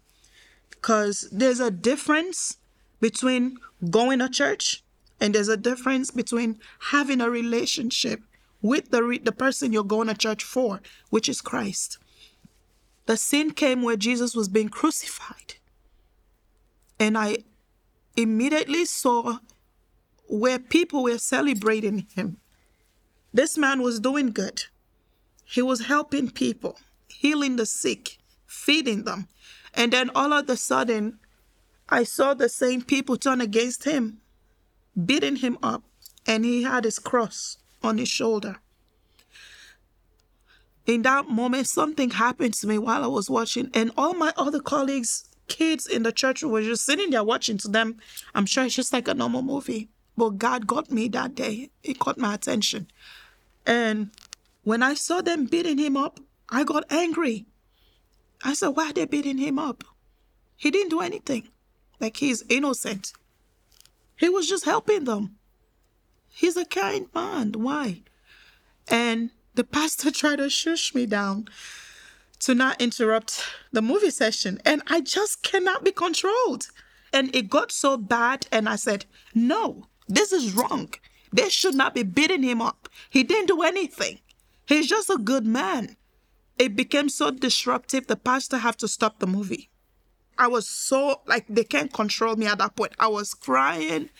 Because 0.68 1.28
there's 1.32 1.60
a 1.60 1.70
difference 1.70 2.58
between 3.00 3.56
going 3.90 4.18
to 4.18 4.28
church 4.28 4.84
and 5.20 5.34
there's 5.34 5.48
a 5.48 5.56
difference 5.56 6.10
between 6.10 6.58
having 6.90 7.20
a 7.20 7.30
relationship 7.30 8.20
with 8.60 8.90
the, 8.90 9.02
re- 9.02 9.18
the 9.18 9.32
person 9.32 9.72
you're 9.72 9.82
going 9.82 10.08
to 10.08 10.14
church 10.14 10.44
for, 10.44 10.80
which 11.10 11.28
is 11.28 11.40
Christ. 11.40 11.98
The 13.06 13.16
scene 13.16 13.52
came 13.52 13.82
where 13.82 13.96
Jesus 13.96 14.34
was 14.34 14.48
being 14.48 14.68
crucified. 14.68 15.54
And 17.02 17.18
I 17.18 17.38
immediately 18.16 18.84
saw 18.84 19.38
where 20.28 20.60
people 20.60 21.02
were 21.02 21.18
celebrating 21.18 22.06
him. 22.14 22.36
This 23.34 23.58
man 23.58 23.82
was 23.82 23.98
doing 23.98 24.30
good. 24.30 24.66
He 25.44 25.62
was 25.62 25.86
helping 25.86 26.30
people, 26.30 26.78
healing 27.08 27.56
the 27.56 27.66
sick, 27.66 28.18
feeding 28.46 29.02
them. 29.02 29.26
And 29.74 29.92
then 29.92 30.12
all 30.14 30.32
of 30.32 30.48
a 30.48 30.56
sudden, 30.56 31.18
I 31.88 32.04
saw 32.04 32.34
the 32.34 32.48
same 32.48 32.82
people 32.82 33.16
turn 33.16 33.40
against 33.40 33.82
him, 33.82 34.20
beating 34.94 35.36
him 35.36 35.58
up, 35.60 35.82
and 36.24 36.44
he 36.44 36.62
had 36.62 36.84
his 36.84 37.00
cross 37.00 37.58
on 37.82 37.98
his 37.98 38.08
shoulder. 38.08 38.58
In 40.86 41.02
that 41.02 41.28
moment, 41.28 41.66
something 41.66 42.10
happened 42.10 42.54
to 42.54 42.68
me 42.68 42.78
while 42.78 43.02
I 43.02 43.08
was 43.08 43.28
watching, 43.28 43.72
and 43.74 43.90
all 43.96 44.14
my 44.14 44.32
other 44.36 44.60
colleagues 44.60 45.24
kids 45.52 45.86
in 45.86 46.02
the 46.02 46.12
church 46.12 46.42
were 46.42 46.62
just 46.62 46.86
sitting 46.86 47.10
there 47.10 47.22
watching 47.22 47.58
to 47.58 47.68
them. 47.68 47.98
I'm 48.34 48.46
sure 48.46 48.64
it's 48.64 48.74
just 48.74 48.92
like 48.92 49.06
a 49.06 49.12
normal 49.12 49.42
movie. 49.42 49.90
But 50.16 50.38
God 50.38 50.66
got 50.66 50.90
me 50.90 51.08
that 51.08 51.34
day. 51.34 51.70
It 51.82 51.98
caught 51.98 52.16
my 52.16 52.32
attention. 52.32 52.88
And 53.66 54.10
when 54.64 54.82
I 54.82 54.94
saw 54.94 55.20
them 55.20 55.44
beating 55.44 55.76
him 55.76 55.96
up, 55.96 56.20
I 56.48 56.64
got 56.64 56.90
angry. 56.90 57.44
I 58.42 58.54
said, 58.54 58.68
why 58.68 58.90
are 58.90 58.92
they 58.94 59.04
beating 59.04 59.36
him 59.36 59.58
up? 59.58 59.84
He 60.56 60.70
didn't 60.70 60.88
do 60.90 61.00
anything. 61.00 61.48
Like 62.00 62.16
he's 62.16 62.42
innocent. 62.48 63.12
He 64.16 64.30
was 64.30 64.48
just 64.48 64.64
helping 64.64 65.04
them. 65.04 65.36
He's 66.30 66.56
a 66.56 66.64
kind 66.64 67.08
man. 67.14 67.52
Why? 67.52 68.02
And 68.88 69.30
the 69.54 69.64
pastor 69.64 70.10
tried 70.20 70.36
to 70.36 70.48
shush 70.48 70.94
me 70.94 71.04
down 71.04 71.48
to 72.42 72.54
not 72.54 72.80
interrupt 72.80 73.44
the 73.72 73.82
movie 73.82 74.10
session. 74.10 74.60
And 74.64 74.82
I 74.88 75.00
just 75.00 75.42
cannot 75.42 75.84
be 75.84 75.92
controlled. 75.92 76.68
And 77.12 77.34
it 77.34 77.48
got 77.48 77.72
so 77.72 77.96
bad. 77.96 78.46
And 78.50 78.68
I 78.68 78.76
said, 78.76 79.06
no, 79.34 79.86
this 80.08 80.32
is 80.32 80.54
wrong. 80.54 80.92
They 81.32 81.48
should 81.48 81.74
not 81.74 81.94
be 81.94 82.02
beating 82.02 82.42
him 82.42 82.60
up. 82.60 82.88
He 83.08 83.22
didn't 83.22 83.46
do 83.46 83.62
anything. 83.62 84.18
He's 84.66 84.88
just 84.88 85.08
a 85.08 85.18
good 85.18 85.46
man. 85.46 85.96
It 86.58 86.76
became 86.76 87.08
so 87.08 87.30
disruptive, 87.30 88.06
the 88.06 88.16
pastor 88.16 88.58
had 88.58 88.78
to 88.78 88.88
stop 88.88 89.18
the 89.18 89.26
movie. 89.26 89.70
I 90.38 90.48
was 90.48 90.68
so 90.68 91.22
like 91.26 91.46
they 91.48 91.64
can't 91.64 91.92
control 91.92 92.36
me 92.36 92.46
at 92.46 92.58
that 92.58 92.76
point. 92.76 92.92
I 92.98 93.08
was 93.08 93.34
crying. 93.34 94.10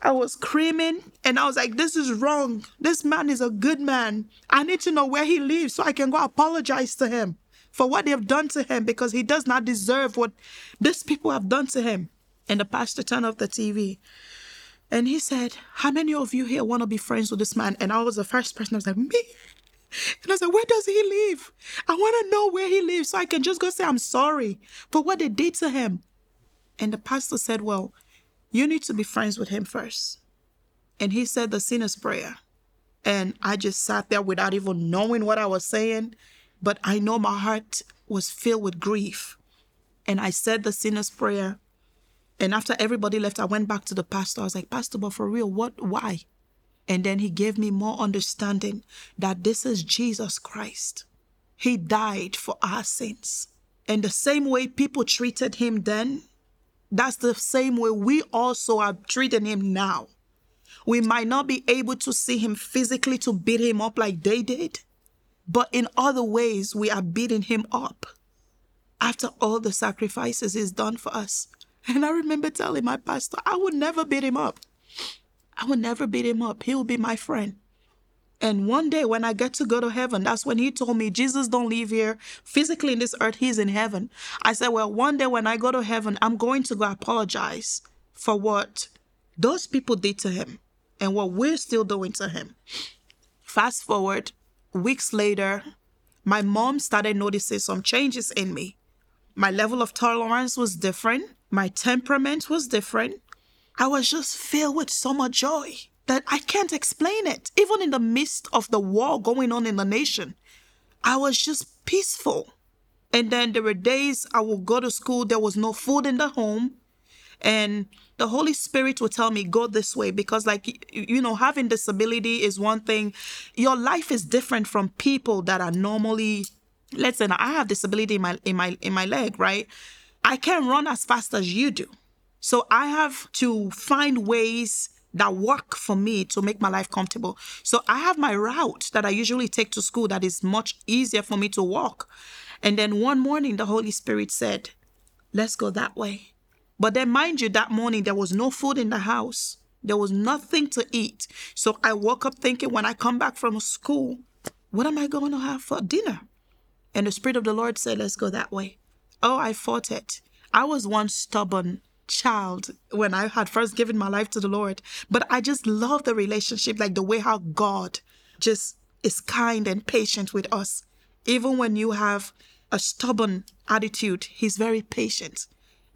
I 0.00 0.12
was 0.12 0.34
screaming 0.34 1.02
and 1.24 1.38
I 1.38 1.46
was 1.46 1.56
like, 1.56 1.76
this 1.76 1.96
is 1.96 2.12
wrong. 2.12 2.64
This 2.78 3.04
man 3.04 3.28
is 3.28 3.40
a 3.40 3.50
good 3.50 3.80
man. 3.80 4.28
I 4.48 4.62
need 4.62 4.80
to 4.80 4.92
know 4.92 5.06
where 5.06 5.24
he 5.24 5.40
lives 5.40 5.74
so 5.74 5.82
I 5.82 5.92
can 5.92 6.10
go 6.10 6.18
apologize 6.22 6.94
to 6.96 7.08
him 7.08 7.36
for 7.72 7.88
what 7.88 8.04
they 8.04 8.12
have 8.12 8.26
done 8.26 8.48
to 8.48 8.62
him 8.62 8.84
because 8.84 9.12
he 9.12 9.22
does 9.22 9.46
not 9.46 9.64
deserve 9.64 10.16
what 10.16 10.32
these 10.80 11.02
people 11.02 11.30
have 11.30 11.48
done 11.48 11.66
to 11.68 11.82
him. 11.82 12.10
And 12.48 12.60
the 12.60 12.64
pastor 12.64 13.02
turned 13.02 13.26
off 13.26 13.36
the 13.36 13.48
TV 13.48 13.98
and 14.90 15.06
he 15.06 15.18
said, 15.18 15.56
How 15.74 15.90
many 15.90 16.14
of 16.14 16.32
you 16.32 16.46
here 16.46 16.64
want 16.64 16.82
to 16.82 16.86
be 16.86 16.96
friends 16.96 17.30
with 17.30 17.40
this 17.40 17.56
man? 17.56 17.76
And 17.80 17.92
I 17.92 18.02
was 18.02 18.16
the 18.16 18.24
first 18.24 18.56
person, 18.56 18.74
I 18.74 18.78
was 18.78 18.86
like, 18.86 18.96
Me. 18.96 19.22
And 20.22 20.32
I 20.32 20.36
said, 20.36 20.48
Where 20.52 20.64
does 20.66 20.86
he 20.86 21.02
live? 21.02 21.52
I 21.86 21.94
want 21.94 22.24
to 22.24 22.30
know 22.30 22.50
where 22.50 22.68
he 22.68 22.80
lives 22.82 23.10
so 23.10 23.18
I 23.18 23.26
can 23.26 23.42
just 23.42 23.60
go 23.60 23.70
say, 23.70 23.84
I'm 23.84 23.98
sorry 23.98 24.58
for 24.90 25.02
what 25.02 25.18
they 25.18 25.28
did 25.28 25.54
to 25.54 25.70
him. 25.70 26.02
And 26.78 26.92
the 26.92 26.98
pastor 26.98 27.38
said, 27.38 27.60
Well, 27.60 27.92
you 28.50 28.66
need 28.66 28.82
to 28.84 28.94
be 28.94 29.02
friends 29.02 29.38
with 29.38 29.48
him 29.48 29.64
first. 29.64 30.18
And 31.00 31.12
he 31.12 31.24
said 31.24 31.50
the 31.50 31.60
sinner's 31.60 31.96
prayer. 31.96 32.36
And 33.04 33.34
I 33.42 33.56
just 33.56 33.82
sat 33.82 34.10
there 34.10 34.22
without 34.22 34.54
even 34.54 34.90
knowing 34.90 35.24
what 35.24 35.38
I 35.38 35.46
was 35.46 35.64
saying. 35.64 36.14
But 36.60 36.78
I 36.82 36.98
know 36.98 37.18
my 37.18 37.38
heart 37.38 37.82
was 38.08 38.30
filled 38.30 38.62
with 38.62 38.80
grief. 38.80 39.36
And 40.06 40.20
I 40.20 40.30
said 40.30 40.62
the 40.62 40.72
sinner's 40.72 41.10
prayer. 41.10 41.58
And 42.40 42.54
after 42.54 42.74
everybody 42.78 43.18
left, 43.18 43.38
I 43.38 43.44
went 43.44 43.68
back 43.68 43.84
to 43.86 43.94
the 43.94 44.04
pastor. 44.04 44.40
I 44.40 44.44
was 44.44 44.54
like, 44.54 44.70
Pastor, 44.70 44.98
but 44.98 45.12
for 45.12 45.28
real, 45.28 45.50
what, 45.50 45.80
why? 45.82 46.20
And 46.86 47.04
then 47.04 47.18
he 47.18 47.30
gave 47.30 47.58
me 47.58 47.70
more 47.70 47.98
understanding 47.98 48.84
that 49.18 49.44
this 49.44 49.66
is 49.66 49.82
Jesus 49.82 50.38
Christ. 50.38 51.04
He 51.56 51.76
died 51.76 52.36
for 52.36 52.56
our 52.62 52.84
sins. 52.84 53.48
And 53.86 54.02
the 54.02 54.10
same 54.10 54.44
way 54.46 54.68
people 54.68 55.04
treated 55.04 55.56
him 55.56 55.82
then, 55.82 56.22
that's 56.90 57.16
the 57.16 57.34
same 57.34 57.76
way 57.76 57.90
we 57.90 58.22
also 58.32 58.78
are 58.78 58.96
treating 59.08 59.44
him 59.44 59.72
now. 59.72 60.08
We 60.86 61.00
might 61.00 61.26
not 61.26 61.46
be 61.46 61.64
able 61.68 61.96
to 61.96 62.12
see 62.12 62.38
him 62.38 62.54
physically 62.54 63.18
to 63.18 63.32
beat 63.32 63.60
him 63.60 63.80
up 63.80 63.98
like 63.98 64.22
they 64.22 64.42
did, 64.42 64.80
but 65.46 65.68
in 65.72 65.88
other 65.96 66.22
ways, 66.22 66.74
we 66.74 66.90
are 66.90 67.02
beating 67.02 67.42
him 67.42 67.66
up 67.72 68.06
after 69.00 69.28
all 69.40 69.60
the 69.60 69.72
sacrifices 69.72 70.54
he's 70.54 70.72
done 70.72 70.96
for 70.96 71.14
us. 71.14 71.48
And 71.86 72.04
I 72.04 72.10
remember 72.10 72.50
telling 72.50 72.84
my 72.84 72.96
pastor, 72.96 73.38
I 73.46 73.56
would 73.56 73.74
never 73.74 74.04
beat 74.04 74.24
him 74.24 74.36
up. 74.36 74.60
I 75.56 75.64
would 75.64 75.78
never 75.78 76.06
beat 76.06 76.26
him 76.26 76.42
up. 76.42 76.62
He 76.62 76.74
will 76.74 76.84
be 76.84 76.96
my 76.96 77.16
friend. 77.16 77.56
And 78.40 78.68
one 78.68 78.88
day 78.88 79.04
when 79.04 79.24
I 79.24 79.32
get 79.32 79.52
to 79.54 79.66
go 79.66 79.80
to 79.80 79.88
heaven, 79.88 80.22
that's 80.22 80.46
when 80.46 80.58
he 80.58 80.70
told 80.70 80.96
me, 80.96 81.10
Jesus 81.10 81.48
don't 81.48 81.68
live 81.68 81.90
here 81.90 82.18
physically 82.44 82.92
in 82.92 83.00
this 83.00 83.14
earth, 83.20 83.36
he's 83.36 83.58
in 83.58 83.68
heaven. 83.68 84.10
I 84.42 84.52
said, 84.52 84.68
Well, 84.68 84.92
one 84.92 85.16
day 85.16 85.26
when 85.26 85.46
I 85.46 85.56
go 85.56 85.72
to 85.72 85.82
heaven, 85.82 86.18
I'm 86.22 86.36
going 86.36 86.62
to 86.64 86.76
go 86.76 86.84
apologize 86.90 87.82
for 88.14 88.38
what 88.38 88.88
those 89.36 89.66
people 89.66 89.96
did 89.96 90.18
to 90.20 90.30
him 90.30 90.60
and 91.00 91.14
what 91.14 91.32
we're 91.32 91.56
still 91.56 91.84
doing 91.84 92.12
to 92.12 92.28
him. 92.28 92.54
Fast 93.42 93.82
forward, 93.82 94.32
weeks 94.72 95.12
later, 95.12 95.64
my 96.24 96.42
mom 96.42 96.78
started 96.78 97.16
noticing 97.16 97.58
some 97.58 97.82
changes 97.82 98.30
in 98.32 98.54
me. 98.54 98.76
My 99.34 99.50
level 99.50 99.82
of 99.82 99.94
tolerance 99.94 100.56
was 100.56 100.76
different, 100.76 101.30
my 101.50 101.68
temperament 101.68 102.50
was 102.50 102.68
different. 102.68 103.20
I 103.80 103.86
was 103.86 104.10
just 104.10 104.36
filled 104.36 104.76
with 104.76 104.90
so 104.90 105.14
much 105.14 105.40
joy 105.40 105.72
that 106.08 106.24
I 106.26 106.40
can't 106.40 106.72
explain 106.72 107.26
it. 107.26 107.50
Even 107.56 107.80
in 107.82 107.90
the 107.90 108.00
midst 108.00 108.48
of 108.52 108.68
the 108.70 108.80
war 108.80 109.20
going 109.22 109.52
on 109.52 109.66
in 109.66 109.76
the 109.76 109.84
nation, 109.84 110.34
I 111.04 111.16
was 111.16 111.38
just 111.38 111.84
peaceful. 111.84 112.54
And 113.12 113.30
then 113.30 113.52
there 113.52 113.62
were 113.62 113.74
days 113.74 114.26
I 114.34 114.40
would 114.40 114.66
go 114.66 114.80
to 114.80 114.90
school, 114.90 115.24
there 115.24 115.38
was 115.38 115.56
no 115.56 115.72
food 115.72 116.04
in 116.06 116.18
the 116.18 116.28
home. 116.28 116.74
And 117.40 117.86
the 118.16 118.28
Holy 118.28 118.52
Spirit 118.52 119.00
would 119.00 119.12
tell 119.12 119.30
me, 119.30 119.44
go 119.44 119.68
this 119.68 119.94
way. 119.94 120.10
Because, 120.10 120.44
like, 120.44 120.92
you 120.92 121.22
know, 121.22 121.36
having 121.36 121.68
disability 121.68 122.42
is 122.42 122.58
one 122.58 122.80
thing. 122.80 123.14
Your 123.54 123.76
life 123.76 124.10
is 124.10 124.24
different 124.24 124.66
from 124.66 124.88
people 124.90 125.42
that 125.42 125.60
are 125.60 125.70
normally, 125.70 126.46
let's 126.92 127.18
say, 127.18 127.28
I 127.30 127.52
have 127.52 127.68
disability 127.68 128.16
in 128.16 128.22
my 128.22 128.38
in 128.44 128.56
my 128.56 128.76
in 128.80 128.92
my 128.92 129.04
leg, 129.04 129.38
right? 129.38 129.68
I 130.24 130.36
can't 130.36 130.66
run 130.66 130.88
as 130.88 131.04
fast 131.04 131.32
as 131.32 131.54
you 131.54 131.70
do. 131.70 131.86
So 132.40 132.66
I 132.70 132.86
have 132.86 133.30
to 133.32 133.70
find 133.70 134.26
ways 134.26 134.90
that 135.14 135.34
work 135.34 135.74
for 135.76 135.96
me 135.96 136.24
to 136.26 136.42
make 136.42 136.60
my 136.60 136.68
life 136.68 136.90
comfortable. 136.90 137.38
So 137.62 137.80
I 137.88 137.98
have 137.98 138.18
my 138.18 138.34
route 138.34 138.90
that 138.92 139.04
I 139.04 139.10
usually 139.10 139.48
take 139.48 139.70
to 139.72 139.82
school 139.82 140.08
that 140.08 140.24
is 140.24 140.42
much 140.42 140.78
easier 140.86 141.22
for 141.22 141.36
me 141.36 141.48
to 141.50 141.62
walk. 141.62 142.08
And 142.62 142.78
then 142.78 143.00
one 143.00 143.20
morning, 143.20 143.56
the 143.56 143.66
Holy 143.66 143.90
Spirit 143.90 144.30
said, 144.30 144.70
Let's 145.32 145.56
go 145.56 145.70
that 145.70 145.96
way. 145.96 146.32
But 146.80 146.94
then, 146.94 147.10
mind 147.10 147.40
you, 147.40 147.48
that 147.50 147.70
morning 147.70 148.04
there 148.04 148.14
was 148.14 148.32
no 148.32 148.50
food 148.50 148.78
in 148.78 148.90
the 148.90 148.98
house, 148.98 149.58
there 149.82 149.96
was 149.96 150.10
nothing 150.10 150.68
to 150.70 150.86
eat. 150.92 151.26
So 151.54 151.78
I 151.82 151.92
woke 151.92 152.24
up 152.24 152.36
thinking, 152.36 152.70
when 152.70 152.86
I 152.86 152.94
come 152.94 153.18
back 153.18 153.36
from 153.36 153.60
school, 153.60 154.18
what 154.70 154.86
am 154.86 154.98
I 154.98 155.06
going 155.06 155.32
to 155.32 155.38
have 155.38 155.62
for 155.62 155.80
dinner? 155.80 156.20
And 156.94 157.06
the 157.06 157.12
Spirit 157.12 157.36
of 157.36 157.44
the 157.44 157.52
Lord 157.52 157.78
said, 157.78 157.98
Let's 157.98 158.16
go 158.16 158.30
that 158.30 158.52
way. 158.52 158.78
Oh, 159.22 159.38
I 159.38 159.52
fought 159.52 159.90
it. 159.90 160.20
I 160.52 160.64
was 160.64 160.86
one 160.86 161.08
stubborn 161.08 161.82
child 162.08 162.70
when 162.90 163.14
I 163.14 163.28
had 163.28 163.48
first 163.48 163.76
given 163.76 163.96
my 163.96 164.08
life 164.08 164.30
to 164.30 164.40
the 164.40 164.48
Lord. 164.48 164.82
But 165.10 165.26
I 165.30 165.40
just 165.40 165.66
love 165.66 166.04
the 166.04 166.14
relationship, 166.14 166.78
like 166.78 166.94
the 166.94 167.02
way 167.02 167.18
how 167.18 167.38
God 167.38 168.00
just 168.40 168.76
is 169.02 169.20
kind 169.20 169.68
and 169.68 169.86
patient 169.86 170.34
with 170.34 170.52
us. 170.52 170.82
Even 171.26 171.58
when 171.58 171.76
you 171.76 171.92
have 171.92 172.32
a 172.72 172.78
stubborn 172.78 173.44
attitude, 173.68 174.24
He's 174.24 174.56
very 174.56 174.82
patient. 174.82 175.46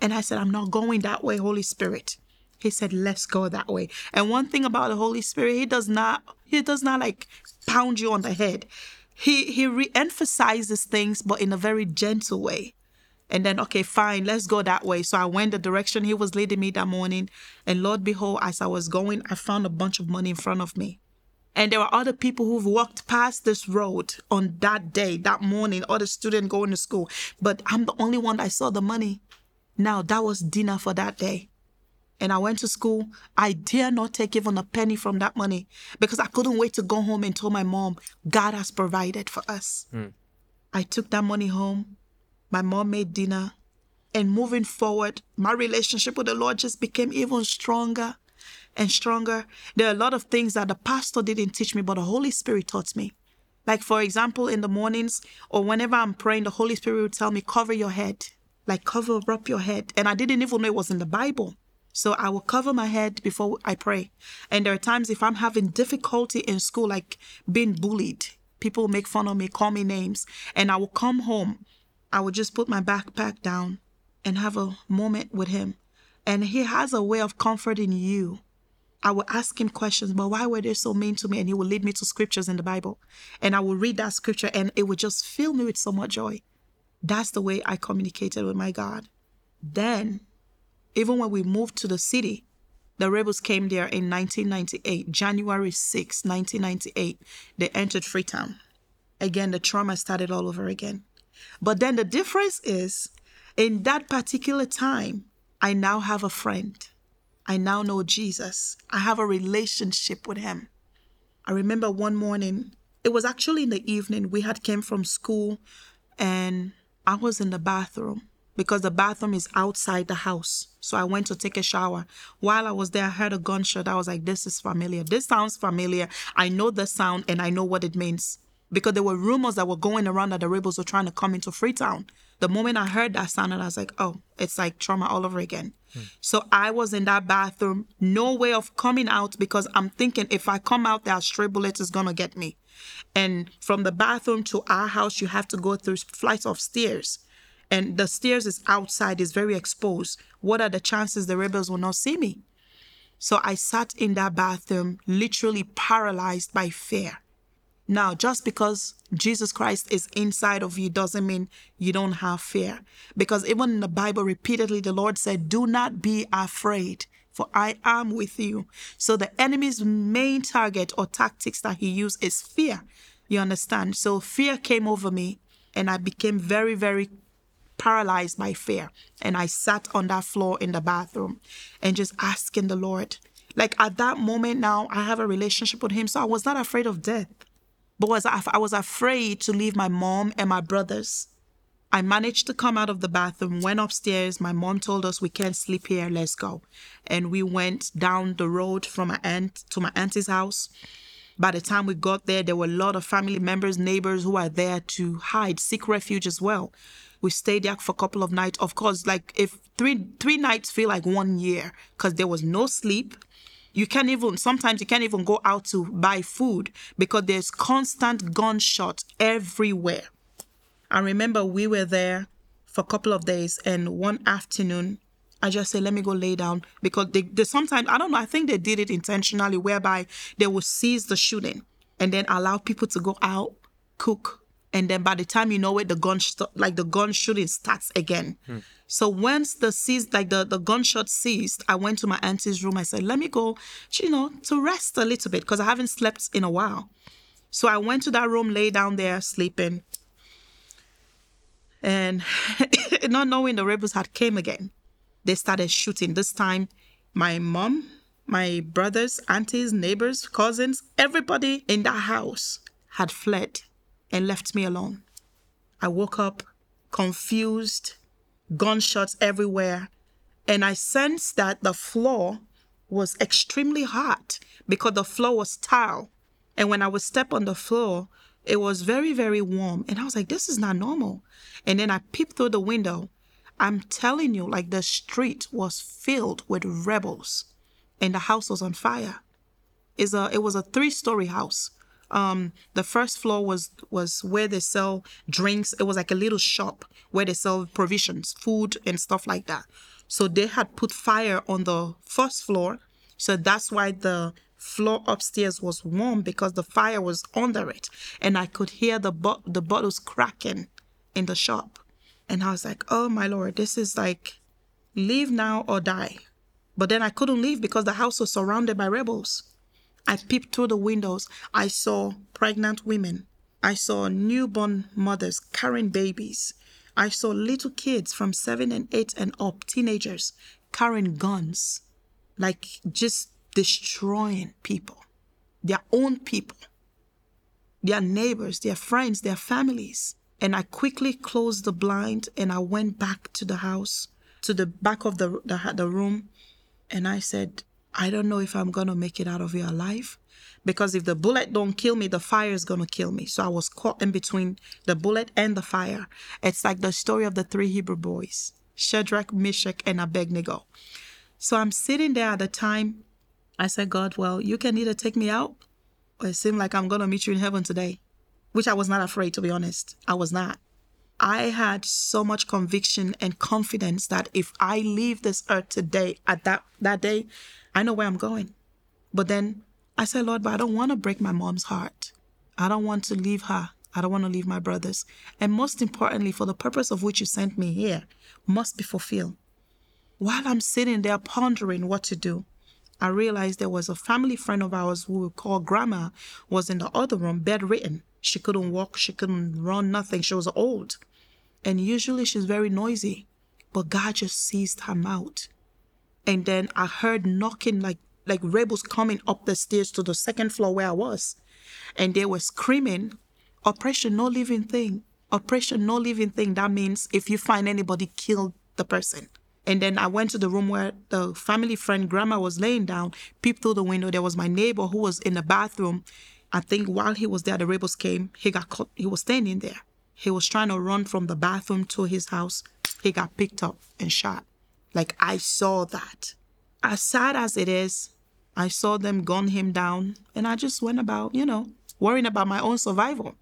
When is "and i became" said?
175.75-176.39